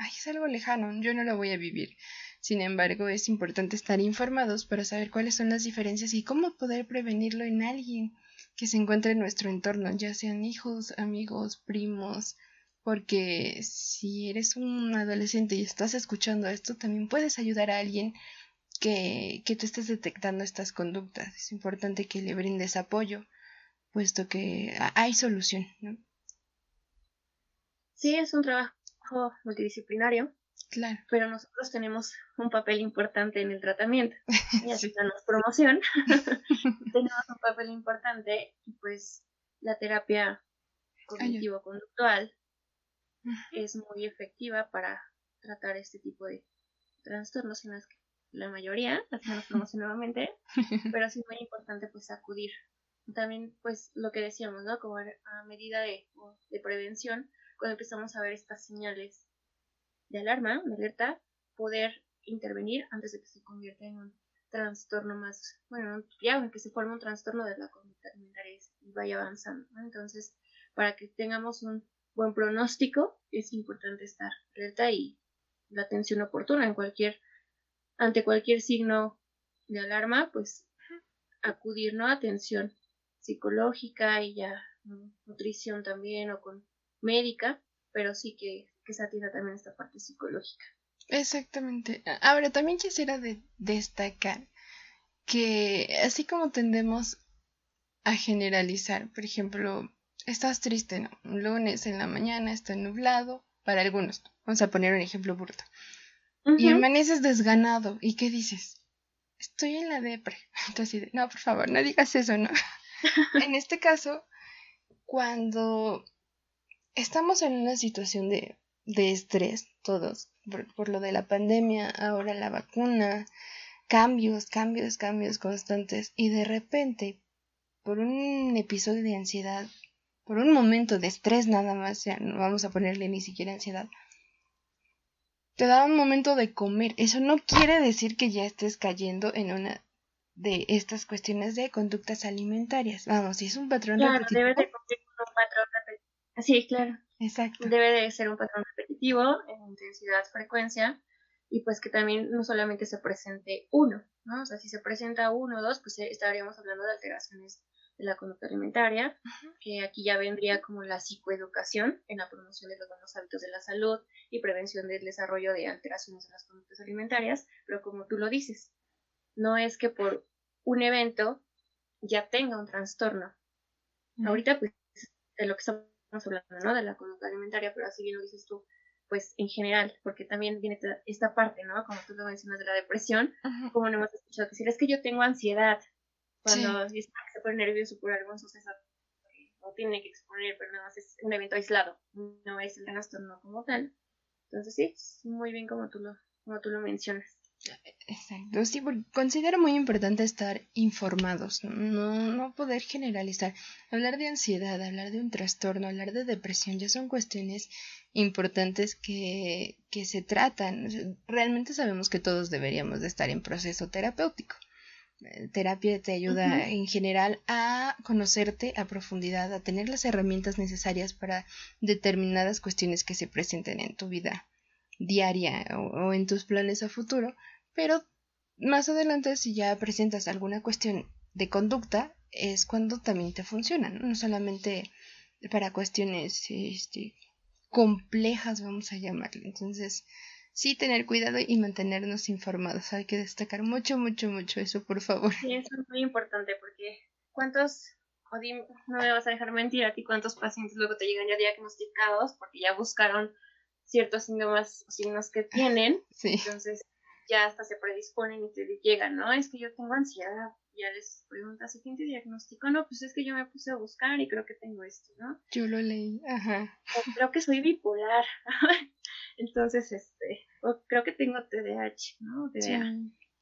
[0.00, 1.96] ay, es algo lejano, yo no lo voy a vivir.
[2.40, 6.86] Sin embargo, es importante estar informados para saber cuáles son las diferencias y cómo poder
[6.86, 8.14] prevenirlo en alguien
[8.60, 12.36] que se encuentre en nuestro entorno, ya sean hijos, amigos, primos,
[12.82, 18.12] porque si eres un adolescente y estás escuchando esto, también puedes ayudar a alguien
[18.78, 21.34] que, que tú estés detectando estas conductas.
[21.36, 23.24] Es importante que le brindes apoyo,
[23.92, 25.96] puesto que hay solución, ¿no?
[27.94, 30.34] Sí, es un trabajo multidisciplinario.
[30.70, 30.98] Claro.
[31.10, 34.16] Pero nosotros tenemos un papel importante en el tratamiento.
[34.68, 35.80] Y así damos promoción.
[36.92, 39.24] tenemos un papel importante y pues
[39.60, 40.42] la terapia
[41.06, 42.32] cognitivo-conductual
[43.52, 45.02] es muy efectiva para
[45.40, 46.44] tratar este tipo de
[47.02, 47.96] trastornos en las que
[48.32, 50.30] la mayoría hacemos promoción nuevamente,
[50.92, 52.50] pero sí muy importante pues acudir.
[53.12, 54.78] También pues lo que decíamos, ¿no?
[54.78, 56.08] Como a medida de,
[56.48, 59.26] de prevención, cuando empezamos a ver estas señales
[60.10, 61.20] de alarma, de alerta,
[61.56, 64.14] poder intervenir antes de que se convierta en un
[64.50, 69.20] trastorno más, bueno, ya que se forme un trastorno de la conducta alimentaria y vaya
[69.20, 69.66] avanzando.
[69.78, 70.34] Entonces,
[70.74, 75.18] para que tengamos un buen pronóstico, es importante estar alerta y
[75.68, 77.20] la atención oportuna en cualquier,
[77.96, 79.18] ante cualquier signo
[79.68, 80.66] de alarma, pues
[81.42, 82.08] acudir ¿no?
[82.08, 82.74] atención
[83.20, 84.62] psicológica y ya
[85.26, 86.66] nutrición también o con
[87.00, 90.64] médica, pero sí que, que se atienda también esta parte psicológica.
[91.08, 92.02] Exactamente.
[92.20, 93.20] Ahora, también quisiera
[93.58, 94.48] destacar
[95.24, 97.18] que así como tendemos
[98.04, 99.92] a generalizar, por ejemplo,
[100.26, 101.10] estás triste, ¿no?
[101.24, 105.62] Un lunes en la mañana está nublado, para algunos, vamos a poner un ejemplo burdo.
[106.58, 108.80] Y amaneces desganado, ¿y qué dices?
[109.38, 110.36] Estoy en la depre.
[110.68, 112.48] Entonces, no, por favor, no digas eso, ¿no?
[113.44, 114.24] en este caso,
[115.04, 116.04] cuando
[116.94, 118.58] estamos en una situación de,
[118.90, 120.28] de estrés todos,
[120.76, 123.26] por, lo de la pandemia, ahora la vacuna,
[123.88, 127.20] cambios, cambios, cambios constantes y de repente,
[127.82, 129.66] por un episodio de ansiedad,
[130.24, 133.88] por un momento de estrés nada más, ya no vamos a ponerle ni siquiera ansiedad,
[135.56, 136.94] te da un momento de comer.
[136.96, 139.84] Eso no quiere decir que ya estés cayendo en una
[140.34, 143.06] de estas cuestiones de conductas alimentarias.
[143.06, 146.98] Vamos, si es un patrón claro, Debe de cumplir un patrón Sí, claro.
[147.20, 147.68] Exacto.
[147.68, 151.02] Debe de ser un patrón repetitivo en intensidad, frecuencia,
[151.50, 154.42] y pues que también no solamente se presente uno, ¿no?
[154.42, 157.62] O sea, si se presenta uno o dos, pues estaríamos hablando de alteraciones
[157.98, 159.20] de la conducta alimentaria,
[159.60, 163.50] que aquí ya vendría como la psicoeducación en la promoción de los buenos hábitos de
[163.50, 163.98] la salud
[164.30, 168.72] y prevención del desarrollo de alteraciones en las conductas alimentarias, pero como tú lo dices,
[169.36, 170.26] no es que por
[170.64, 171.44] un evento
[172.02, 173.34] ya tenga un trastorno.
[174.24, 174.72] Ahorita, pues,
[175.38, 176.74] de lo que estamos hablando, ¿no?
[176.74, 178.64] De la conducta alimentaria, pero así bien lo dices tú,
[179.08, 181.84] pues, en general, porque también viene esta parte, ¿no?
[181.84, 183.34] Como tú lo mencionas de la depresión,
[183.72, 185.80] como no hemos escuchado decir, es que yo tengo ansiedad,
[186.42, 188.70] cuando se pone nervioso por algún suceso
[189.62, 193.40] no tiene que exponer, pero nada más es un evento aislado, no es el trastorno
[193.42, 193.94] como tal.
[194.50, 197.39] Entonces sí, muy bien como tú lo, como tú lo mencionas.
[198.06, 203.54] Exacto, sí, porque considero muy importante estar informados, no, no poder generalizar.
[203.90, 207.68] Hablar de ansiedad, hablar de un trastorno, hablar de depresión, ya son cuestiones
[208.12, 211.18] importantes que, que se tratan.
[211.28, 214.56] Realmente sabemos que todos deberíamos de estar en proceso terapéutico.
[215.22, 221.12] Eh, terapia te ayuda en general a conocerte a profundidad, a tener las herramientas necesarias
[221.12, 221.46] para
[221.80, 224.46] determinadas cuestiones que se presenten en tu vida
[225.00, 227.34] diaria o, en tus planes a futuro,
[227.74, 228.04] pero
[228.58, 234.14] más adelante si ya presentas alguna cuestión de conducta es cuando también te funciona, no,
[234.14, 234.90] solamente
[235.50, 237.14] para cuestiones este,
[237.70, 239.42] complejas vamos a llamarle.
[239.46, 240.04] Entonces,
[240.52, 242.92] sí tener cuidado y mantenernos informados.
[242.92, 245.32] Hay que destacar mucho, mucho, mucho eso, por favor.
[245.32, 246.98] Sí, eso es muy importante porque
[247.32, 247.96] ¿cuántos,
[248.86, 252.34] no me vas a dejar mentir a ti, cuántos pacientes luego te llegan ya diagnosticados
[252.34, 253.32] porque ya buscaron
[253.90, 256.02] ciertos síntomas o signos que tienen?
[256.10, 256.34] Sí.
[256.44, 256.82] Entonces
[257.30, 259.32] ya hasta se predisponen y te llegan, ¿no?
[259.32, 260.50] Es que yo tengo ansiedad.
[260.74, 262.70] Ya les preguntas, ¿quién te diagnosticó?
[262.70, 265.40] No, pues es que yo me puse a buscar y creo que tengo esto, ¿no?
[265.52, 266.78] Yo lo leí, ajá.
[267.14, 268.24] creo que soy bipolar.
[269.36, 270.46] Entonces, este,
[270.86, 272.50] creo que tengo TDAH, ¿no?
[272.50, 272.96] TDA.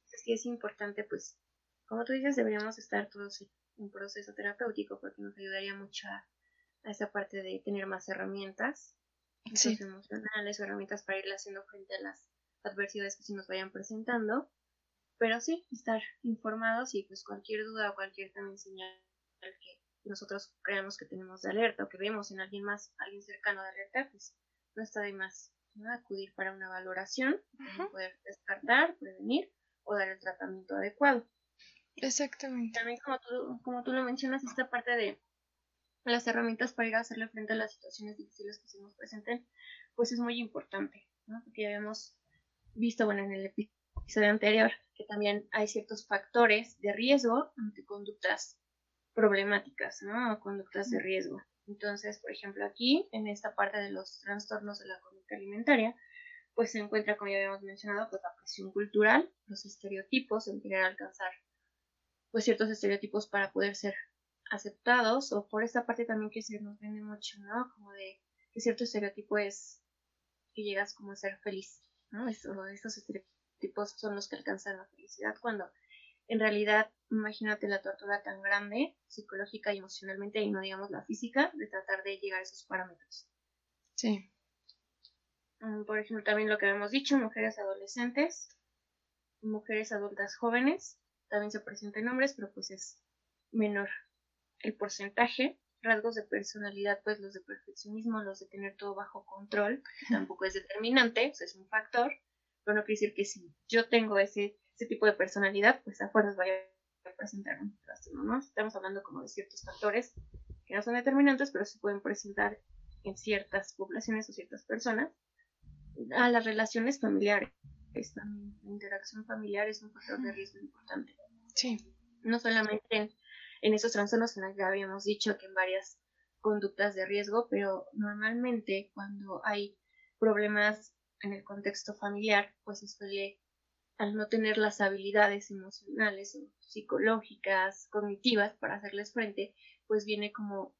[0.06, 0.32] Sí.
[0.32, 1.38] es importante, pues,
[1.86, 6.26] como tú dices, deberíamos estar todos en un proceso terapéutico porque nos ayudaría mucho a,
[6.84, 8.97] esa parte de tener más herramientas
[9.80, 12.28] emocionales, herramientas para ir haciendo frente a las
[12.64, 14.50] adversidades que se nos vayan presentando.
[15.18, 18.90] Pero sí, estar informados y pues cualquier duda o cualquier también señal
[19.40, 23.62] que nosotros creamos que tenemos de alerta o que vemos en alguien más, alguien cercano
[23.62, 24.36] de alerta, pues
[24.74, 25.52] no está de más
[25.94, 27.40] acudir para una valoración,
[27.76, 29.52] para poder descartar, prevenir
[29.84, 31.28] o dar el tratamiento adecuado.
[31.96, 32.78] Exactamente.
[32.78, 35.20] También como tú, como tú lo mencionas, esta parte de
[36.04, 39.46] las herramientas para ir a hacerle frente a las situaciones difíciles que se nos presenten,
[39.94, 41.40] pues es muy importante, ¿no?
[41.44, 42.16] Porque ya habíamos
[42.74, 48.58] visto, bueno, en el episodio anterior, que también hay ciertos factores de riesgo ante conductas
[49.14, 50.32] problemáticas, ¿no?
[50.32, 51.42] O conductas de riesgo.
[51.66, 55.94] Entonces, por ejemplo, aquí, en esta parte de los trastornos de la conducta alimentaria,
[56.54, 60.84] pues se encuentra, como ya habíamos mencionado, pues la presión cultural, los estereotipos, en querer
[60.84, 61.30] alcanzar
[62.30, 63.94] pues ciertos estereotipos para poder ser
[64.50, 67.68] aceptados, o por esta parte también que se nos vende mucho, ¿no?
[67.74, 68.18] Como de
[68.52, 69.82] que cierto estereotipo es
[70.54, 72.28] que llegas como a ser feliz, ¿no?
[72.28, 75.70] estos estereotipos son los que alcanzan la felicidad, cuando
[76.28, 81.50] en realidad, imagínate la tortura tan grande, psicológica y emocionalmente, y no digamos la física,
[81.54, 83.26] de tratar de llegar a esos parámetros.
[83.94, 84.30] Sí.
[85.60, 88.50] Mm, por ejemplo, también lo que hemos dicho, mujeres adolescentes,
[89.40, 93.00] mujeres adultas jóvenes, también se presentan hombres, pero pues es
[93.50, 93.88] menor
[94.60, 95.58] el porcentaje.
[95.80, 100.54] Rasgos de personalidad, pues los de perfeccionismo, los de tener todo bajo control, tampoco es
[100.54, 102.10] determinante, es un factor,
[102.64, 106.32] pero no quiere decir que si yo tengo ese ese tipo de personalidad, pues afuera
[106.36, 106.52] vaya
[107.04, 108.38] a presentar un trastorno, ¿no?
[108.38, 110.14] Estamos hablando como de ciertos factores
[110.66, 112.60] que no son determinantes, pero se pueden presentar
[113.02, 115.10] en ciertas poblaciones o ciertas personas.
[116.14, 117.50] A las relaciones familiares,
[117.92, 118.24] la
[118.62, 121.16] interacción familiar es un factor de riesgo importante.
[121.56, 121.76] Sí.
[122.22, 123.10] No solamente en,
[123.62, 125.98] en esos trastornos en los que habíamos dicho que en varias
[126.40, 129.78] conductas de riesgo, pero normalmente cuando hay
[130.18, 133.40] problemas en el contexto familiar, pues se suele
[133.98, 139.54] al no tener las habilidades emocionales o psicológicas, cognitivas para hacerles frente,
[139.86, 140.76] pues viene como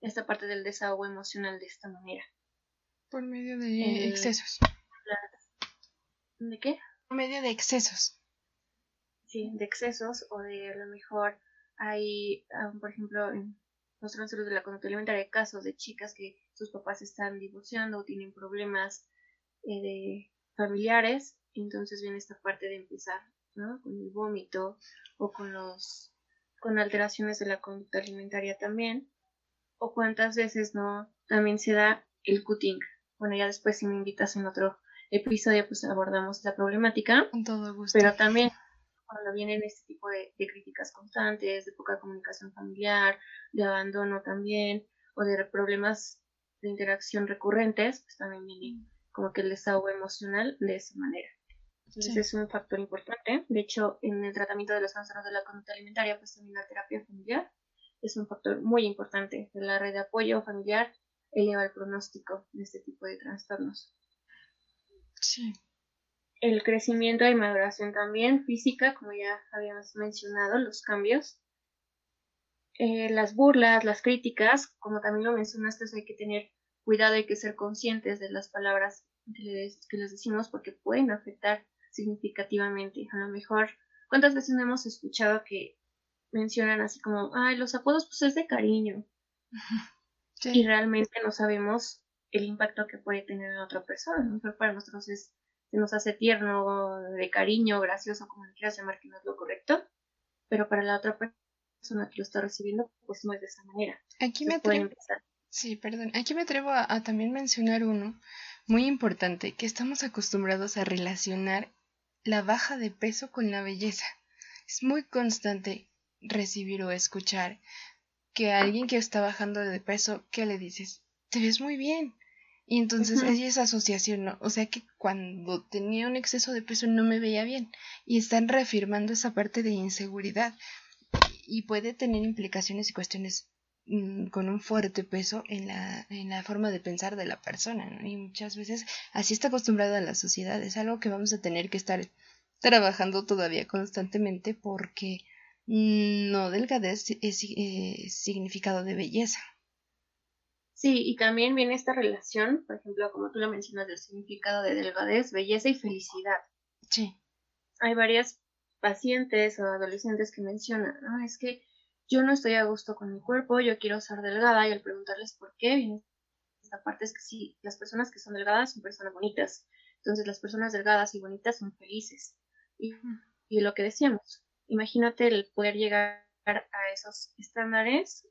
[0.00, 2.22] esta parte del desahogo emocional de esta manera.
[3.08, 4.58] Por medio de excesos.
[6.38, 6.78] ¿De qué?
[7.08, 8.20] Por medio de excesos.
[9.24, 11.38] Sí, de excesos o de a lo mejor
[11.78, 13.56] hay, ah, por ejemplo, en
[14.00, 17.98] los trastornos de la conducta alimentaria hay casos de chicas que sus papás están divorciando
[17.98, 19.08] o tienen problemas
[19.64, 23.20] eh, de familiares entonces viene esta parte de empezar,
[23.54, 23.80] ¿no?
[23.82, 24.78] Con el vómito
[25.16, 26.12] o con los
[26.60, 29.10] con alteraciones de la conducta alimentaria también.
[29.78, 32.80] O cuántas veces no también se da el cutting.
[33.18, 34.76] Bueno, ya después si me invitas en otro
[35.10, 37.30] episodio pues abordamos esa problemática.
[37.30, 37.96] Con todo gusto.
[37.98, 38.50] Pero también
[39.08, 43.18] cuando vienen este tipo de, críticas constantes, de poca comunicación familiar,
[43.52, 46.22] de abandono también, o de problemas
[46.60, 51.28] de interacción recurrentes, pues también viene como que el desahogo emocional de esa manera.
[51.86, 53.46] Entonces es un factor importante.
[53.48, 56.68] De hecho, en el tratamiento de los trastornos de la conducta alimentaria, pues también la
[56.68, 57.50] terapia familiar
[58.02, 59.50] es un factor muy importante.
[59.54, 60.92] La red de apoyo familiar
[61.32, 63.94] eleva el pronóstico de este tipo de trastornos.
[65.20, 65.52] Sí.
[66.40, 71.40] El crecimiento y maduración también, física, como ya habíamos mencionado, los cambios.
[72.78, 76.52] Eh, las burlas, las críticas, como también lo mencionaste, hay que tener
[76.84, 81.10] cuidado, hay que ser conscientes de las palabras que les, que les decimos porque pueden
[81.10, 83.08] afectar significativamente.
[83.12, 83.70] A lo mejor,
[84.08, 85.76] ¿cuántas veces no hemos escuchado que
[86.30, 89.04] mencionan así como, ay, los apodos pues es de cariño?
[90.44, 94.22] Y realmente no sabemos el impacto que puede tener en otra persona.
[94.22, 95.34] A lo mejor para nosotros es,
[95.70, 99.36] se nos hace tierno, de cariño, gracioso, como le quieras llamar, que no es lo
[99.36, 99.84] correcto,
[100.48, 104.00] pero para la otra persona que lo está recibiendo, pues no es de esa manera.
[104.20, 104.90] Aquí me atrevo.
[105.50, 106.12] Sí, perdón.
[106.14, 108.18] Aquí me atrevo a también mencionar uno
[108.66, 111.72] muy importante, que estamos acostumbrados a relacionar
[112.22, 114.04] la baja de peso con la belleza.
[114.66, 115.88] Es muy constante
[116.20, 117.60] recibir o escuchar
[118.34, 121.02] que alguien que está bajando de peso, ¿qué le dices?
[121.30, 122.14] Te ves muy bien.
[122.70, 124.36] Y entonces hay esa asociación, ¿no?
[124.42, 127.70] O sea que cuando tenía un exceso de peso no me veía bien.
[128.04, 130.54] Y están reafirmando esa parte de inseguridad.
[131.46, 133.48] Y puede tener implicaciones y cuestiones
[133.86, 137.88] mm, con un fuerte peso en la, en la forma de pensar de la persona,
[137.88, 138.06] ¿no?
[138.06, 140.62] Y muchas veces así está acostumbrada la sociedad.
[140.62, 142.06] Es algo que vamos a tener que estar
[142.60, 145.20] trabajando todavía constantemente porque
[145.64, 149.40] no delgadez es eh, significado de belleza.
[150.78, 154.76] Sí, y también viene esta relación, por ejemplo, como tú lo mencionas, del significado de
[154.76, 156.36] delgadez, belleza y felicidad.
[156.88, 157.20] Sí.
[157.80, 158.40] Hay varias
[158.78, 161.24] pacientes o adolescentes que mencionan, ¿no?
[161.24, 161.62] Es que
[162.06, 165.32] yo no estoy a gusto con mi cuerpo, yo quiero ser delgada y al preguntarles
[165.32, 166.04] por qué, viene
[166.62, 169.66] esta parte es que sí, las personas que son delgadas son personas bonitas.
[169.96, 172.36] Entonces las personas delgadas y bonitas son felices.
[172.78, 172.94] Y,
[173.48, 178.28] y lo que decíamos, imagínate el poder llegar a esos estándares,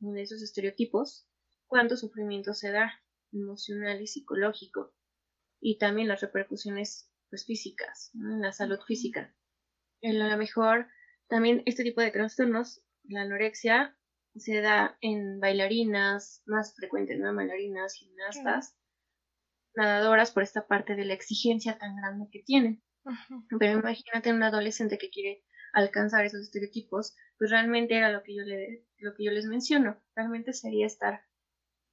[0.00, 1.26] de esos estereotipos,
[1.66, 2.92] cuánto sufrimiento se da
[3.32, 4.94] emocional y psicológico
[5.60, 9.34] y también las repercusiones pues físicas, en la salud física.
[10.02, 10.86] a lo mejor
[11.28, 13.96] también este tipo de trastornos, la anorexia,
[14.36, 17.34] se da en bailarinas, más frecuente, ¿no?
[17.34, 18.76] Bailarinas, gimnastas,
[19.74, 22.82] nadadoras por esta parte de la exigencia tan grande que tienen.
[23.58, 28.42] Pero imagínate un adolescente que quiere alcanzar esos estereotipos, pues realmente era lo que yo,
[28.42, 30.02] le, lo que yo les menciono.
[30.14, 31.22] Realmente sería estar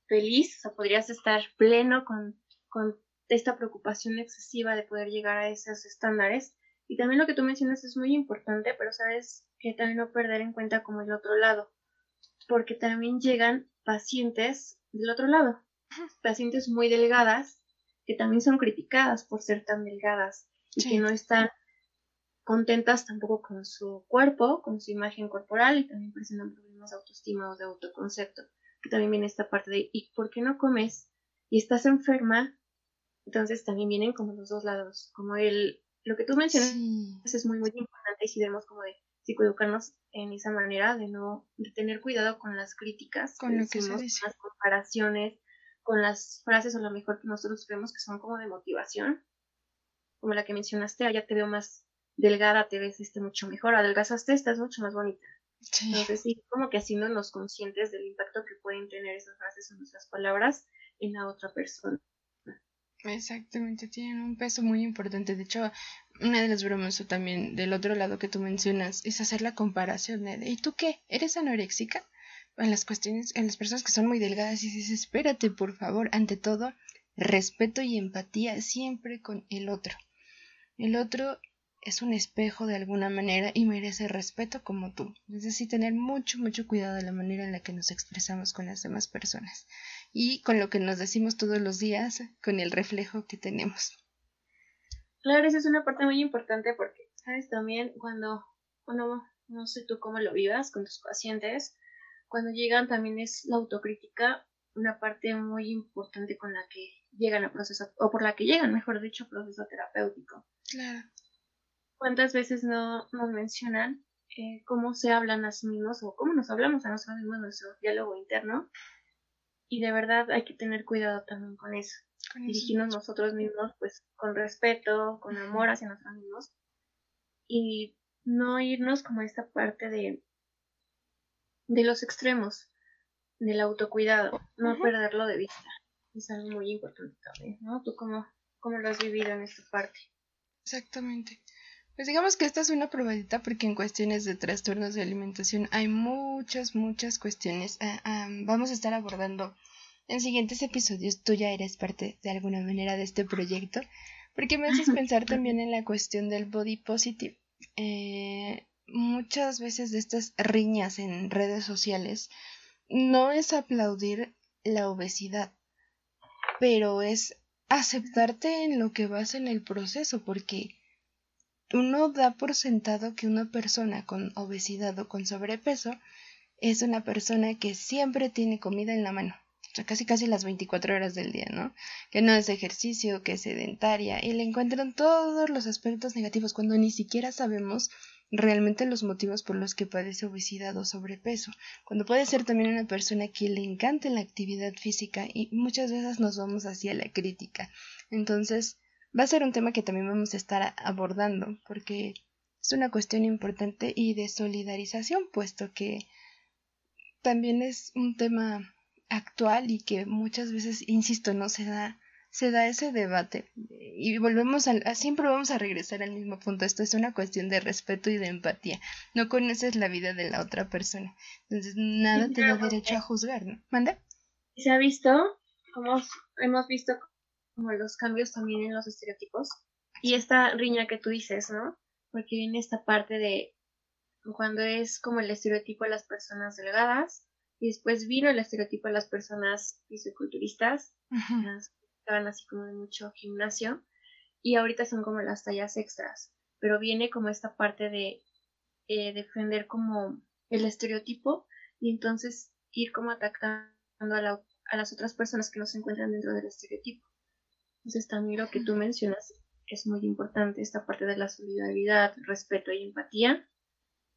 [0.07, 2.39] feliz, o sea, podrías estar pleno con,
[2.69, 2.97] con
[3.29, 6.55] esta preocupación excesiva de poder llegar a esos estándares.
[6.87, 10.41] Y también lo que tú mencionas es muy importante, pero sabes que también no perder
[10.41, 11.71] en cuenta como el otro lado,
[12.47, 15.63] porque también llegan pacientes del otro lado,
[16.21, 17.59] pacientes muy delgadas
[18.05, 21.49] que también son criticadas por ser tan delgadas y que no están
[22.43, 27.49] contentas tampoco con su cuerpo, con su imagen corporal y también presentan problemas de autoestima
[27.49, 28.41] o de autoconcepto.
[28.83, 31.09] Que también viene esta parte de ¿y por qué no comes?
[31.49, 32.59] Y estás enferma.
[33.25, 36.75] Entonces también vienen como los dos lados, como el lo que tú mencionas
[37.23, 38.93] es muy muy importante y si vemos como de
[39.23, 43.79] psicoeducarnos en esa manera de no de tener cuidado con las críticas, con lo que
[43.79, 45.39] las comparaciones,
[45.81, 49.23] con las frases o lo mejor que nosotros creemos que son como de motivación,
[50.19, 51.85] como la que mencionaste, allá te veo más
[52.17, 55.25] delgada, te ves este mucho mejor, adelgazaste, estás mucho más bonita.
[55.81, 60.07] Entonces sí, como que haciéndonos conscientes del impacto que pueden tener esas frases o nuestras
[60.07, 60.67] palabras
[60.99, 61.99] en la otra persona.
[63.03, 65.35] Exactamente, tienen un peso muy importante.
[65.35, 65.71] De hecho,
[66.21, 69.55] una de las bromas o también del otro lado que tú mencionas es hacer la
[69.55, 71.01] comparación de ¿y tú qué?
[71.09, 72.07] ¿Eres anoréxica?
[72.55, 76.09] En las cuestiones, en las personas que son muy delgadas y dices, espérate, por favor,
[76.13, 76.71] ante todo,
[77.17, 79.97] respeto y empatía siempre con el otro.
[80.77, 81.39] El otro
[81.85, 85.13] es un espejo de alguna manera y merece respeto como tú.
[85.29, 88.65] Es decir, tener mucho, mucho cuidado de la manera en la que nos expresamos con
[88.65, 89.67] las demás personas
[90.11, 93.97] y con lo que nos decimos todos los días, con el reflejo que tenemos.
[95.21, 97.49] Claro, esa es una parte muy importante porque, ¿sabes?
[97.49, 98.43] También cuando,
[98.85, 101.77] uno, no sé tú cómo lo vivas con tus pacientes,
[102.27, 107.53] cuando llegan también es la autocrítica una parte muy importante con la que llegan a
[107.53, 110.45] proceso, o por la que llegan, mejor dicho, proceso terapéutico.
[110.69, 111.07] Claro.
[112.03, 114.03] ¿Cuántas veces no nos mencionan
[114.37, 117.69] eh, cómo se hablan a sí mismos o cómo nos hablamos a nosotros mismos, nuestro
[117.81, 118.69] diálogo interno?
[119.69, 121.95] Y de verdad hay que tener cuidado también con eso.
[122.35, 126.53] Dirigirnos nosotros mismos pues con respeto, con amor hacia nosotros mismos
[127.47, 127.95] y
[128.25, 130.21] no irnos como a esta parte de,
[131.69, 132.69] de los extremos
[133.39, 135.63] del autocuidado, no perderlo de vista.
[136.13, 137.81] Es algo muy importante también, ¿no?
[137.81, 138.27] ¿Tú cómo,
[138.59, 139.97] cómo lo has vivido en esta parte?
[140.65, 141.41] Exactamente.
[141.95, 145.87] Pues digamos que esta es una probadita porque en cuestiones de trastornos de alimentación hay
[145.87, 147.77] muchas, muchas cuestiones.
[147.81, 149.55] Ah, ah, vamos a estar abordando
[150.07, 151.21] en siguientes episodios.
[151.21, 153.81] Tú ya eres parte de alguna manera de este proyecto
[154.35, 157.37] porque me haces pensar también en la cuestión del body positive.
[157.75, 162.29] Eh, muchas veces de estas riñas en redes sociales
[162.89, 165.53] no es aplaudir la obesidad,
[166.59, 167.37] pero es
[167.69, 170.75] aceptarte en lo que vas en el proceso, porque
[171.73, 175.91] uno da por sentado que una persona con obesidad o con sobrepeso
[176.61, 179.35] es una persona que siempre tiene comida en la mano
[179.83, 181.73] casi casi las 24 horas del día, ¿no?
[182.11, 186.77] Que no es ejercicio, que es sedentaria, y le encuentran todos los aspectos negativos cuando
[186.77, 187.89] ni siquiera sabemos
[188.29, 191.51] realmente los motivos por los que padece obesidad o sobrepeso,
[191.85, 196.19] cuando puede ser también una persona que le encante la actividad física y muchas veces
[196.19, 197.69] nos vamos hacia la crítica.
[198.11, 198.77] Entonces,
[199.17, 202.13] va a ser un tema que también vamos a estar abordando, porque
[202.61, 206.07] es una cuestión importante y de solidarización, puesto que
[207.21, 208.73] también es un tema
[209.09, 211.99] actual y que muchas veces, insisto, no se da
[212.33, 216.65] se da ese debate y volvemos a, siempre vamos a regresar al mismo punto.
[216.65, 218.79] Esto es una cuestión de respeto y de empatía.
[219.13, 221.15] No conoces la vida de la otra persona.
[221.47, 223.61] Entonces, nada te da derecho a juzgar, ¿no?
[223.69, 223.99] ¿Manda?
[224.57, 225.11] Se ha visto,
[225.75, 226.01] como
[226.37, 226.93] hemos visto
[227.55, 229.49] como los cambios también en los estereotipos
[230.01, 231.77] y esta riña que tú dices, ¿no?
[232.11, 233.55] Porque viene esta parte de
[234.35, 237.27] cuando es como el estereotipo de las personas delgadas
[237.59, 243.11] y después vino el estereotipo de las personas fisiculturistas, que estaban así como de mucho
[243.11, 243.83] gimnasio,
[244.41, 248.21] y ahorita son como las tallas extras, pero viene como esta parte de
[248.87, 251.47] eh, defender como el estereotipo
[251.79, 256.33] y entonces ir como atacando a, a las otras personas que no se encuentran dentro
[256.33, 257.07] del estereotipo.
[257.83, 259.33] Entonces también lo que tú mencionas
[259.67, 263.47] es muy importante, esta parte de la solidaridad, respeto y empatía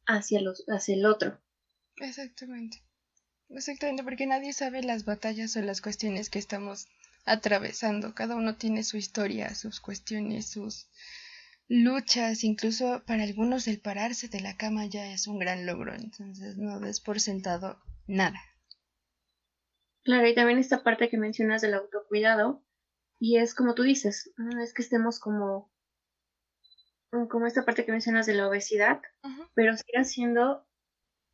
[0.05, 1.39] hacia, los, hacia el otro.
[1.97, 2.83] Exactamente.
[3.49, 6.87] Exactamente, porque nadie sabe las batallas o las cuestiones que estamos
[7.25, 8.13] atravesando.
[8.13, 10.89] Cada uno tiene su historia, sus cuestiones, sus
[11.67, 12.43] luchas.
[12.43, 15.93] Incluso para algunos el pararse de la cama ya es un gran logro.
[15.93, 18.39] Entonces no des por sentado nada.
[20.03, 22.63] Claro, y también esta parte que mencionas del autocuidado.
[23.19, 25.71] Y es como tú dices, no es que estemos como
[27.29, 29.01] como esta parte que mencionas de la obesidad,
[29.55, 30.67] pero sigue siendo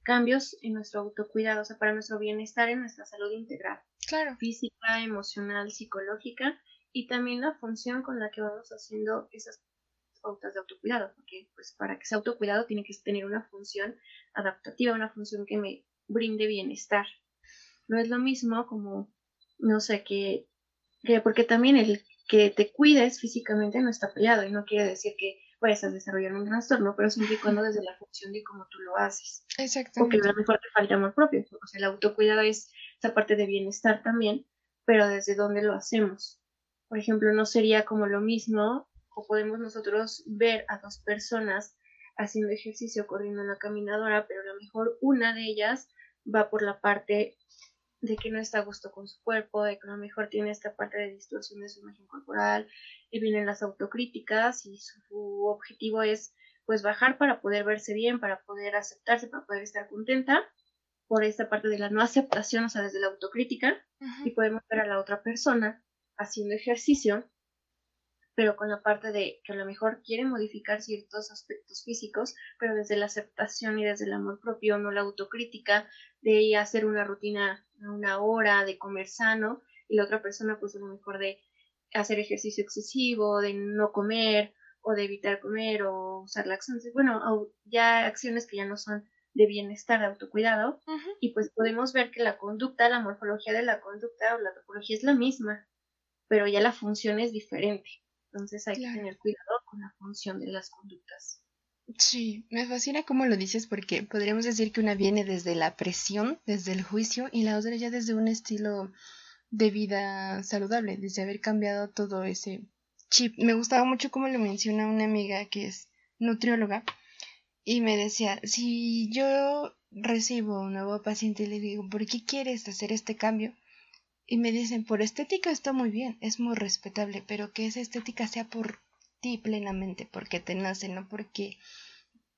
[0.03, 3.79] cambios en nuestro autocuidado, o sea, para nuestro bienestar, en nuestra salud integral.
[4.07, 4.35] Claro.
[4.37, 6.59] Física, emocional, psicológica
[6.91, 9.63] y también la función con la que vamos haciendo esas
[10.21, 13.95] pautas de autocuidado, porque pues para que sea autocuidado tiene que tener una función
[14.33, 17.07] adaptativa, una función que me brinde bienestar.
[17.87, 19.13] No es lo mismo como,
[19.57, 20.47] no sé, que,
[21.03, 25.13] que porque también el que te cuides físicamente no está peleado y no quiere decir
[25.17, 28.79] que puedes desarrollar un trastorno, pero siempre y cuando desde la función de cómo tú
[28.79, 29.45] lo haces.
[29.57, 29.99] Exactamente.
[29.99, 31.45] Porque a lo mejor te falta amor propio.
[31.61, 34.45] O sea, el autocuidado es esa parte de bienestar también,
[34.85, 36.41] pero desde dónde lo hacemos.
[36.89, 41.77] Por ejemplo, no sería como lo mismo, o podemos nosotros ver a dos personas
[42.17, 45.87] haciendo ejercicio, corriendo en la caminadora, pero a lo mejor una de ellas
[46.25, 47.37] va por la parte
[48.03, 50.51] de que no está a gusto con su cuerpo, de que a lo mejor tiene
[50.51, 52.67] esta parte de distorsión de su imagen corporal,
[53.09, 56.35] y vienen las autocríticas y su objetivo es
[56.65, 60.43] pues bajar para poder verse bien, para poder aceptarse, para poder estar contenta
[61.07, 63.81] por esta parte de la no aceptación, o sea, desde la autocrítica,
[64.25, 65.81] y podemos ver a la otra persona
[66.17, 67.29] haciendo ejercicio,
[68.35, 72.75] pero con la parte de que a lo mejor quiere modificar ciertos aspectos físicos, pero
[72.75, 75.87] desde la aceptación y desde el amor propio, no la autocrítica,
[76.21, 80.79] de hacer una rutina una hora, de comer sano, y la otra persona pues a
[80.79, 81.39] lo mejor de
[81.93, 87.21] hacer ejercicio excesivo, de no comer, o de evitar comer, o usar laxantes, bueno,
[87.65, 90.79] ya acciones que ya no son de bienestar, de autocuidado,
[91.19, 94.95] y pues podemos ver que la conducta, la morfología de la conducta o la topología
[94.95, 95.67] es la misma,
[96.27, 97.89] pero ya la función es diferente.
[98.31, 101.42] Entonces hay que tener cuidado con la función de las conductas.
[101.97, 106.39] Sí, me fascina cómo lo dices porque podríamos decir que una viene desde la presión,
[106.45, 108.91] desde el juicio y la otra ya desde un estilo
[109.49, 112.61] de vida saludable, desde haber cambiado todo ese
[113.09, 113.37] chip.
[113.37, 116.83] Me gustaba mucho cómo lo menciona una amiga que es nutrióloga
[117.65, 122.67] y me decía, si yo recibo un nuevo paciente y le digo, ¿por qué quieres
[122.67, 123.53] hacer este cambio?
[124.25, 128.27] Y me dicen, por estética está muy bien, es muy respetable, pero que esa estética
[128.27, 128.79] sea por
[129.23, 131.57] ti plenamente, porque te nace, no porque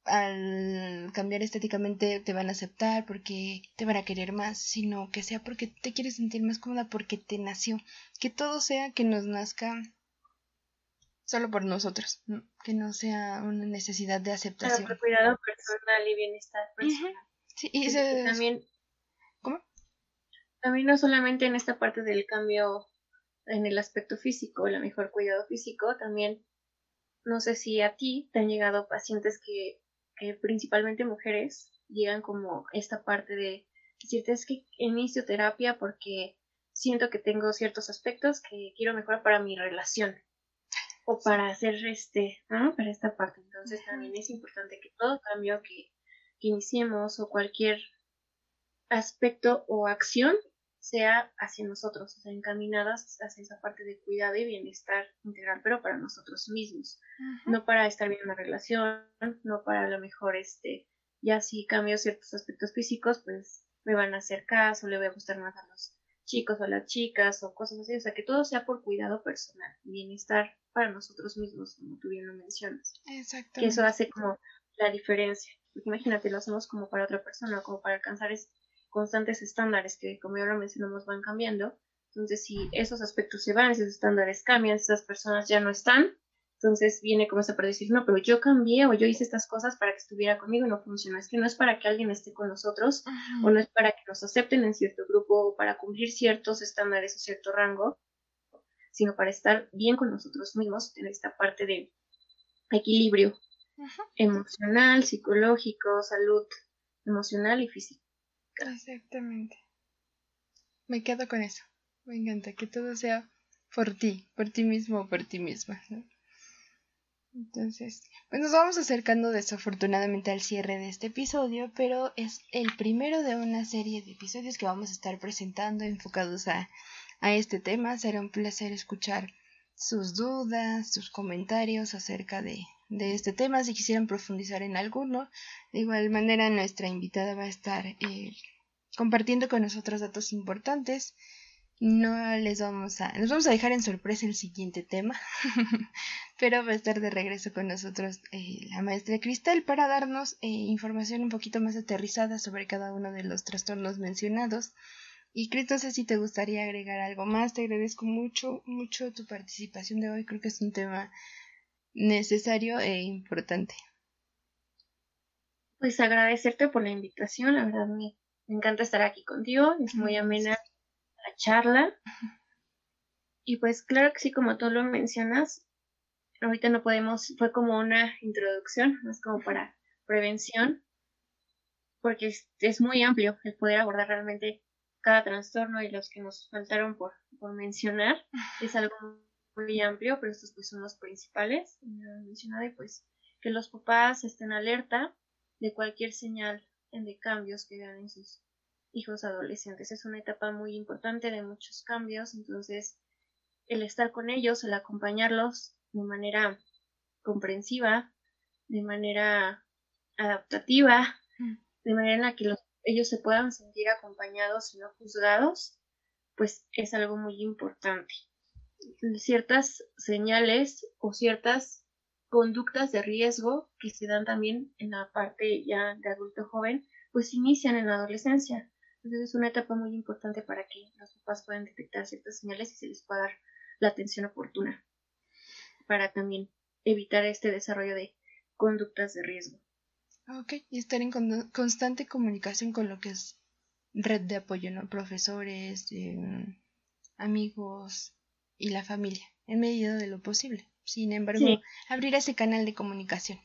[0.05, 5.23] al cambiar estéticamente te van a aceptar porque te van a querer más, sino que
[5.23, 7.77] sea porque te quieres sentir más cómoda porque te nació.
[8.19, 9.73] Que todo sea que nos nazca
[11.25, 12.21] solo por nosotros,
[12.63, 14.85] que no sea una necesidad de aceptación.
[14.85, 17.13] Claro, cuidado personal y bienestar personal.
[17.55, 17.91] Sí, y
[18.23, 18.61] también.
[19.41, 19.59] ¿Cómo?
[20.61, 22.87] También no solamente en esta parte del cambio
[23.47, 26.45] en el aspecto físico, el mejor cuidado físico, también
[27.25, 29.81] no sé si a ti te han llegado pacientes que,
[30.15, 33.67] que principalmente mujeres llegan como esta parte de
[34.01, 36.37] decirte es que inicio terapia porque
[36.73, 40.15] siento que tengo ciertos aspectos que quiero mejorar para mi relación
[41.05, 42.75] o para hacer este, ¿no?
[42.75, 43.41] Para esta parte.
[43.41, 45.91] Entonces también es importante que todo cambio que,
[46.39, 47.79] que iniciemos o cualquier
[48.89, 50.35] aspecto o acción
[50.85, 55.81] sea hacia nosotros, o sea, encaminadas hacia esa parte de cuidado y bienestar integral, pero
[55.81, 56.99] para nosotros mismos,
[57.47, 59.01] no para estar bien en una relación,
[59.43, 60.87] no para a lo mejor, este,
[61.21, 65.13] ya si cambio ciertos aspectos físicos, pues me van a hacer caso, le voy a
[65.13, 68.23] gustar más a los chicos o a las chicas o cosas así, o sea, que
[68.23, 73.01] todo sea por cuidado personal, bienestar para nosotros mismos, como tú bien lo mencionas.
[73.07, 73.61] Exactamente.
[73.61, 74.37] Que eso hace como
[74.77, 75.51] la diferencia.
[75.73, 78.31] Porque imagínate, lo hacemos como para otra persona, como para alcanzar
[78.95, 81.77] constantes estándares que, como ya lo mencionamos, van cambiando.
[82.13, 86.15] Entonces, si esos aspectos se van, esos estándares cambian, esas personas ya no están,
[86.61, 89.75] entonces viene como esa para decir, no, pero yo cambié o yo hice estas cosas
[89.75, 91.19] para que estuviera conmigo y no funciona.
[91.19, 93.03] Es que no es para que alguien esté con nosotros
[93.43, 97.17] o no es para que nos acepten en cierto grupo o para cumplir ciertos estándares
[97.17, 97.99] o cierto rango,
[98.91, 101.91] sino para estar bien con nosotros mismos, tener esta parte de
[102.71, 103.37] equilibrio
[104.15, 106.47] emocional, psicológico, salud
[107.05, 108.04] emocional y física.
[108.59, 109.55] Exactamente.
[110.87, 111.63] Me quedo con eso.
[112.05, 113.29] Me encanta que todo sea
[113.73, 115.81] por ti, por ti mismo o por ti misma.
[117.33, 123.23] Entonces, pues nos vamos acercando desafortunadamente al cierre de este episodio, pero es el primero
[123.23, 126.69] de una serie de episodios que vamos a estar presentando enfocados a,
[127.19, 127.97] a este tema.
[127.97, 129.33] Será un placer escuchar
[129.75, 132.59] sus dudas, sus comentarios acerca de,
[132.89, 135.29] de este tema, si quisieran profundizar en alguno.
[135.73, 138.31] De igual manera, nuestra invitada va a estar eh,
[138.97, 141.15] compartiendo con nosotros datos importantes
[141.79, 145.19] no les vamos a, nos vamos a dejar en sorpresa el siguiente tema,
[146.39, 150.47] pero va a estar de regreso con nosotros eh, la maestra Cristal para darnos eh,
[150.47, 154.73] información un poquito más aterrizada sobre cada uno de los trastornos mencionados.
[155.37, 159.25] Y Cris, no sé si te gustaría agregar algo más, te agradezco mucho, mucho tu
[159.25, 161.11] participación de hoy, creo que es un tema
[161.93, 163.75] necesario e importante.
[165.77, 168.15] Pues agradecerte por la invitación, la verdad me,
[168.47, 170.57] me encanta estar aquí contigo, es muy amena
[171.35, 171.93] charla.
[173.43, 175.67] Y pues claro que sí, como tú lo mencionas,
[176.39, 179.75] ahorita no podemos, fue como una introducción, es como para
[180.05, 180.81] prevención,
[181.99, 184.63] porque es, muy amplio el poder abordar realmente
[185.05, 188.25] cada trastorno y los que nos faltaron por, por mencionar.
[188.59, 188.95] Es algo
[189.55, 193.05] muy amplio, pero estos pues son los principales, mencionado, y pues
[193.39, 195.15] que los papás estén alerta
[195.59, 198.41] de cualquier señal de cambios que vean en sus
[198.93, 199.91] hijos adolescentes.
[199.91, 202.97] Es una etapa muy importante de muchos cambios, entonces
[203.67, 206.57] el estar con ellos, el acompañarlos de manera
[207.21, 208.11] comprensiva,
[208.69, 209.63] de manera
[210.17, 211.55] adaptativa, mm.
[211.83, 212.55] de manera en la que
[212.85, 215.79] ellos se puedan sentir acompañados y no juzgados,
[216.35, 218.13] pues es algo muy importante.
[219.17, 221.85] Ciertas señales o ciertas
[222.29, 227.33] conductas de riesgo que se dan también en la parte ya de adulto joven, pues
[227.33, 228.69] inician en la adolescencia.
[228.97, 232.75] Entonces es una etapa muy importante para que los papás puedan detectar ciertas señales y
[232.75, 233.31] se les pueda dar
[233.79, 234.85] la atención oportuna
[235.87, 236.49] para también
[236.83, 238.15] evitar este desarrollo de
[238.57, 239.59] conductas de riesgo.
[240.27, 241.11] Ok, y estar en
[241.51, 243.39] constante comunicación con lo que es
[243.93, 244.89] red de apoyo, ¿no?
[244.89, 246.59] Profesores, em,
[247.17, 248.15] amigos
[248.57, 250.67] y la familia, en medida de lo posible.
[250.83, 251.45] Sin embargo,
[251.89, 253.39] abrir ese canal de comunicación.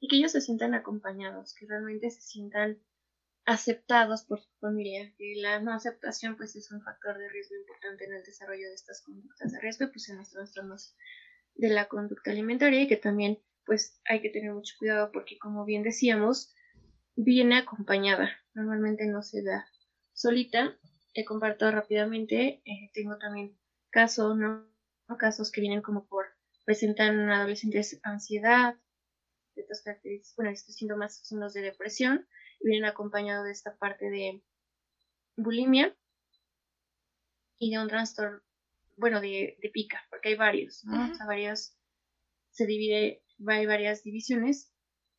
[0.00, 2.78] Y que ellos se sientan acompañados, que realmente se sientan
[3.46, 8.04] aceptados por su familia y la no aceptación pues es un factor de riesgo importante
[8.04, 10.96] en el desarrollo de estas conductas de riesgo pues en los trastornos
[11.54, 15.64] de la conducta alimentaria y que también pues hay que tener mucho cuidado porque como
[15.64, 16.54] bien decíamos
[17.16, 18.30] viene acompañada.
[18.54, 19.66] Normalmente no se da
[20.12, 20.76] solita.
[21.14, 23.56] He compartido rápidamente eh, tengo también
[23.90, 24.66] casos no
[25.18, 26.26] casos que vienen como por
[26.64, 28.74] presentar en adolescentes ansiedad
[29.54, 32.26] de estas características bueno estos síntomas son los de depresión
[32.60, 34.42] vienen acompañado de esta parte de
[35.36, 35.94] bulimia
[37.58, 38.40] y de un trastorno,
[38.96, 41.10] bueno, de, pica, porque hay varios, ¿no?
[41.10, 41.76] O sea, varios,
[42.50, 44.72] se divide, hay varias divisiones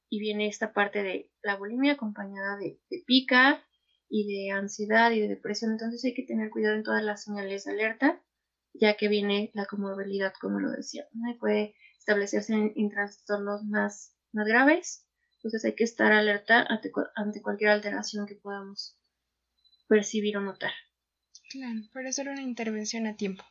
[0.10, 3.64] y viene esta parte de la bulimia acompañada de, pica
[4.10, 5.72] y de ansiedad y de depresión.
[5.72, 8.22] Entonces hay que tener cuidado en todas las señales de alerta,
[8.74, 11.06] ya que viene la comorbilidad, como lo decía.
[11.14, 11.38] ¿no?
[11.40, 15.08] puede establecerse en, trastornos más, más graves.
[15.38, 18.98] Entonces hay que estar alerta ante, cualquier alteración que podamos
[19.88, 20.72] percibir o notar.
[21.52, 23.44] Claro, para hacer una intervención a tiempo.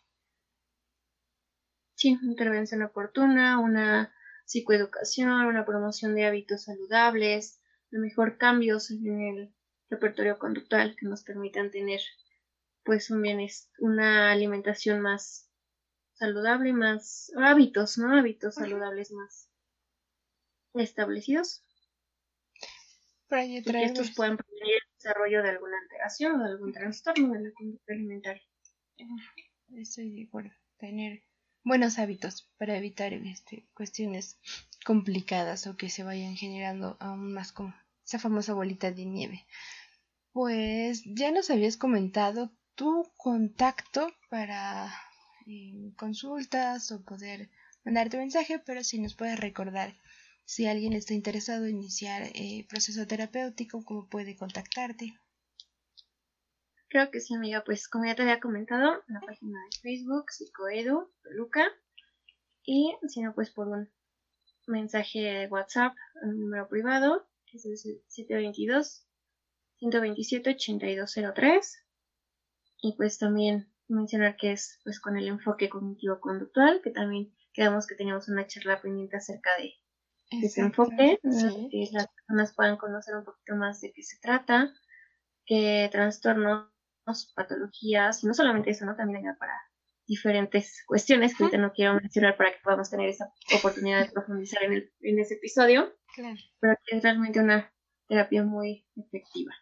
[1.94, 4.12] Sí, intervención oportuna, una
[4.44, 7.60] psicoeducación, una promoción de hábitos saludables,
[7.92, 9.54] a lo mejor cambios en el
[9.90, 12.00] repertorio conductual que nos permitan tener
[12.84, 15.50] pues un bienes, una alimentación más
[16.14, 18.16] saludable, más hábitos, ¿no?
[18.16, 19.50] Hábitos saludables más
[20.74, 21.64] establecidos.
[23.28, 27.40] Para que estos puedan prevenir el desarrollo de alguna alteración o de algún trastorno de
[27.40, 28.42] la conducta alimentaria.
[29.76, 30.50] Estoy de acuerdo.
[30.78, 31.22] Tener
[31.64, 34.38] buenos hábitos para evitar este, cuestiones
[34.84, 37.74] complicadas o que se vayan generando aún más como
[38.06, 39.46] esa famosa bolita de nieve.
[40.32, 44.92] Pues ya nos habías comentado tu contacto para
[45.46, 47.50] eh, consultas o poder
[47.84, 49.94] mandarte mensaje, pero si nos puedes recordar
[50.44, 55.18] si alguien está interesado en iniciar eh, proceso terapéutico, cómo puede contactarte.
[56.94, 57.64] Creo que sí, amiga.
[57.64, 61.66] Pues como ya te había comentado, en la página de Facebook, Psicoedu, Luca.
[62.62, 63.90] Y si no, pues por un
[64.68, 65.92] mensaje de WhatsApp,
[66.22, 67.76] un número privado, que es el
[68.06, 69.08] 722
[69.80, 71.84] 127 8203.
[72.80, 77.96] Y pues también mencionar que es pues con el enfoque cognitivo-conductual, que también quedamos que
[77.96, 79.74] teníamos una charla pendiente acerca de,
[80.30, 84.72] ese enfoque, que las personas puedan conocer un poquito más de qué se trata,
[85.44, 86.72] qué trastornos
[87.34, 88.96] patologías, y no solamente eso, ¿no?
[88.96, 89.54] También hay para
[90.06, 94.62] diferentes cuestiones que ahorita no quiero mencionar para que podamos tener esa oportunidad de profundizar
[94.64, 96.38] en, el, en ese episodio, claro.
[96.60, 97.72] pero que es realmente una
[98.06, 99.54] terapia muy efectiva.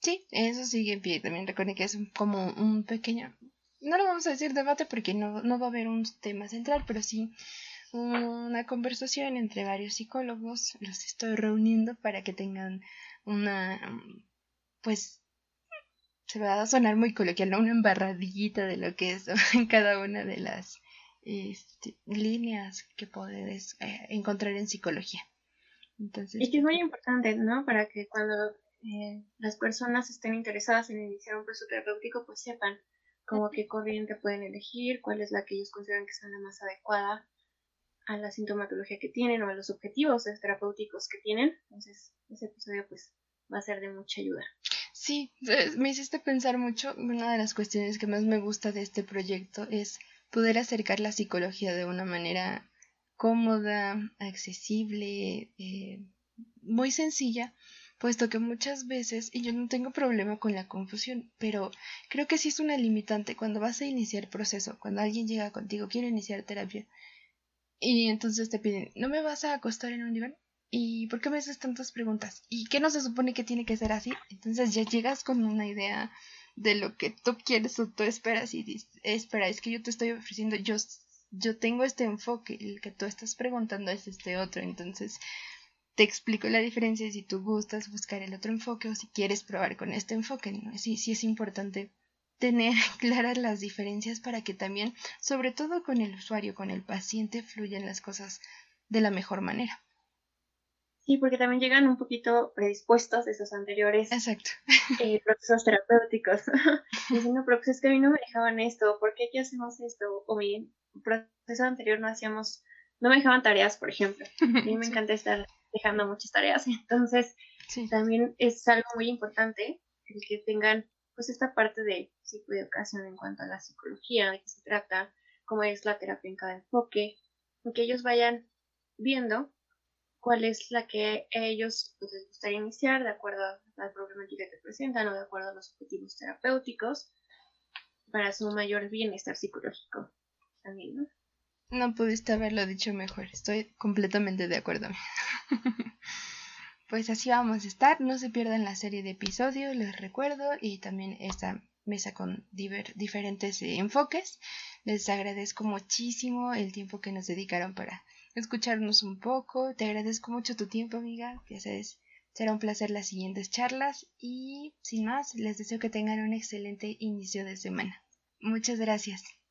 [0.00, 1.20] Sí, eso sigue en pie.
[1.20, 3.36] También recuerden que es como un pequeño,
[3.80, 6.84] no lo vamos a decir debate porque no, no va a haber un tema central,
[6.86, 7.32] pero sí
[7.92, 10.76] una conversación entre varios psicólogos.
[10.80, 12.82] Los estoy reuniendo para que tengan
[13.24, 13.80] una,
[14.82, 15.22] pues,
[16.28, 17.58] se va a sonar muy coloquial, ¿no?
[17.58, 20.76] Una embarradillita de lo que es en cada una de las
[21.22, 25.22] este, líneas que puedes eh, encontrar en psicología.
[25.98, 27.64] Entonces, y que es muy importante, ¿no?
[27.64, 28.34] Para que cuando
[28.82, 32.78] eh, las personas estén interesadas en iniciar un proceso terapéutico, pues sepan
[33.24, 36.62] como qué corriente pueden elegir, cuál es la que ellos consideran que sea la más
[36.62, 37.26] adecuada
[38.06, 41.58] a la sintomatología que tienen o a los objetivos terapéuticos que tienen.
[41.64, 43.12] Entonces, ese episodio pues
[43.52, 44.44] va a ser de mucha ayuda.
[45.04, 46.94] Sí, eh, me hiciste pensar mucho.
[46.98, 49.98] Una de las cuestiones que más me gusta de este proyecto es
[50.30, 52.68] poder acercar la psicología de una manera
[53.16, 56.00] cómoda, accesible, eh,
[56.62, 57.54] muy sencilla,
[57.98, 61.70] puesto que muchas veces, y yo no tengo problema con la confusión, pero
[62.10, 65.88] creo que sí es una limitante cuando vas a iniciar proceso, cuando alguien llega contigo,
[65.88, 66.86] quiere iniciar terapia,
[67.80, 70.36] y entonces te piden, ¿no me vas a acostar en un diván?
[70.70, 72.42] ¿Y por qué me haces tantas preguntas?
[72.48, 74.12] ¿Y qué no se supone que tiene que ser así?
[74.30, 76.12] Entonces ya llegas con una idea
[76.56, 79.90] de lo que tú quieres o tú esperas y dices, espera, es que yo te
[79.90, 80.76] estoy ofreciendo, yo,
[81.30, 85.18] yo tengo este enfoque, el que tú estás preguntando es este otro, entonces
[85.94, 89.76] te explico la diferencia si tú gustas buscar el otro enfoque o si quieres probar
[89.76, 90.76] con este enfoque, ¿no?
[90.76, 91.92] Sí, sí es importante
[92.38, 97.42] tener claras las diferencias para que también, sobre todo con el usuario, con el paciente,
[97.42, 98.40] fluyan las cosas
[98.88, 99.82] de la mejor manera.
[101.08, 104.50] Sí, porque también llegan un poquito predispuestos de esos anteriores Exacto.
[105.00, 106.42] Eh, procesos terapéuticos.
[107.08, 109.80] Diciendo, pero pues es que a mí no me dejaban esto, ¿por qué aquí hacemos
[109.80, 110.04] esto?
[110.26, 110.70] O mi
[111.02, 112.62] proceso anterior no hacíamos,
[113.00, 114.26] no me dejaban tareas, por ejemplo.
[114.42, 116.66] A mí me encanta estar dejando muchas tareas.
[116.66, 117.34] Entonces,
[117.88, 123.44] también es algo muy importante el que tengan pues esta parte de psicoeducación en cuanto
[123.44, 125.10] a la psicología, de qué se trata,
[125.46, 127.16] cómo es la terapia en cada enfoque,
[127.74, 128.46] que ellos vayan
[128.98, 129.50] viendo
[130.28, 134.60] cuál es la que ellos pues, les gustaría iniciar de acuerdo a la problemática que
[134.62, 137.10] presentan o de acuerdo a los objetivos terapéuticos
[138.12, 140.10] para su mayor bienestar psicológico
[140.62, 141.06] también, ¿no?
[141.70, 144.88] No pudiste haberlo dicho mejor, estoy completamente de acuerdo.
[146.90, 150.80] pues así vamos a estar, no se pierdan la serie de episodios, les recuerdo, y
[150.80, 154.40] también esta mesa con diferentes enfoques.
[154.84, 158.04] Les agradezco muchísimo el tiempo que nos dedicaron para
[158.34, 159.74] escucharnos un poco.
[159.74, 161.42] Te agradezco mucho tu tiempo, amiga.
[161.48, 161.98] Ya sabes,
[162.32, 166.96] será un placer las siguientes charlas y sin más, les deseo que tengan un excelente
[167.00, 168.04] inicio de semana.
[168.40, 169.22] Muchas gracias.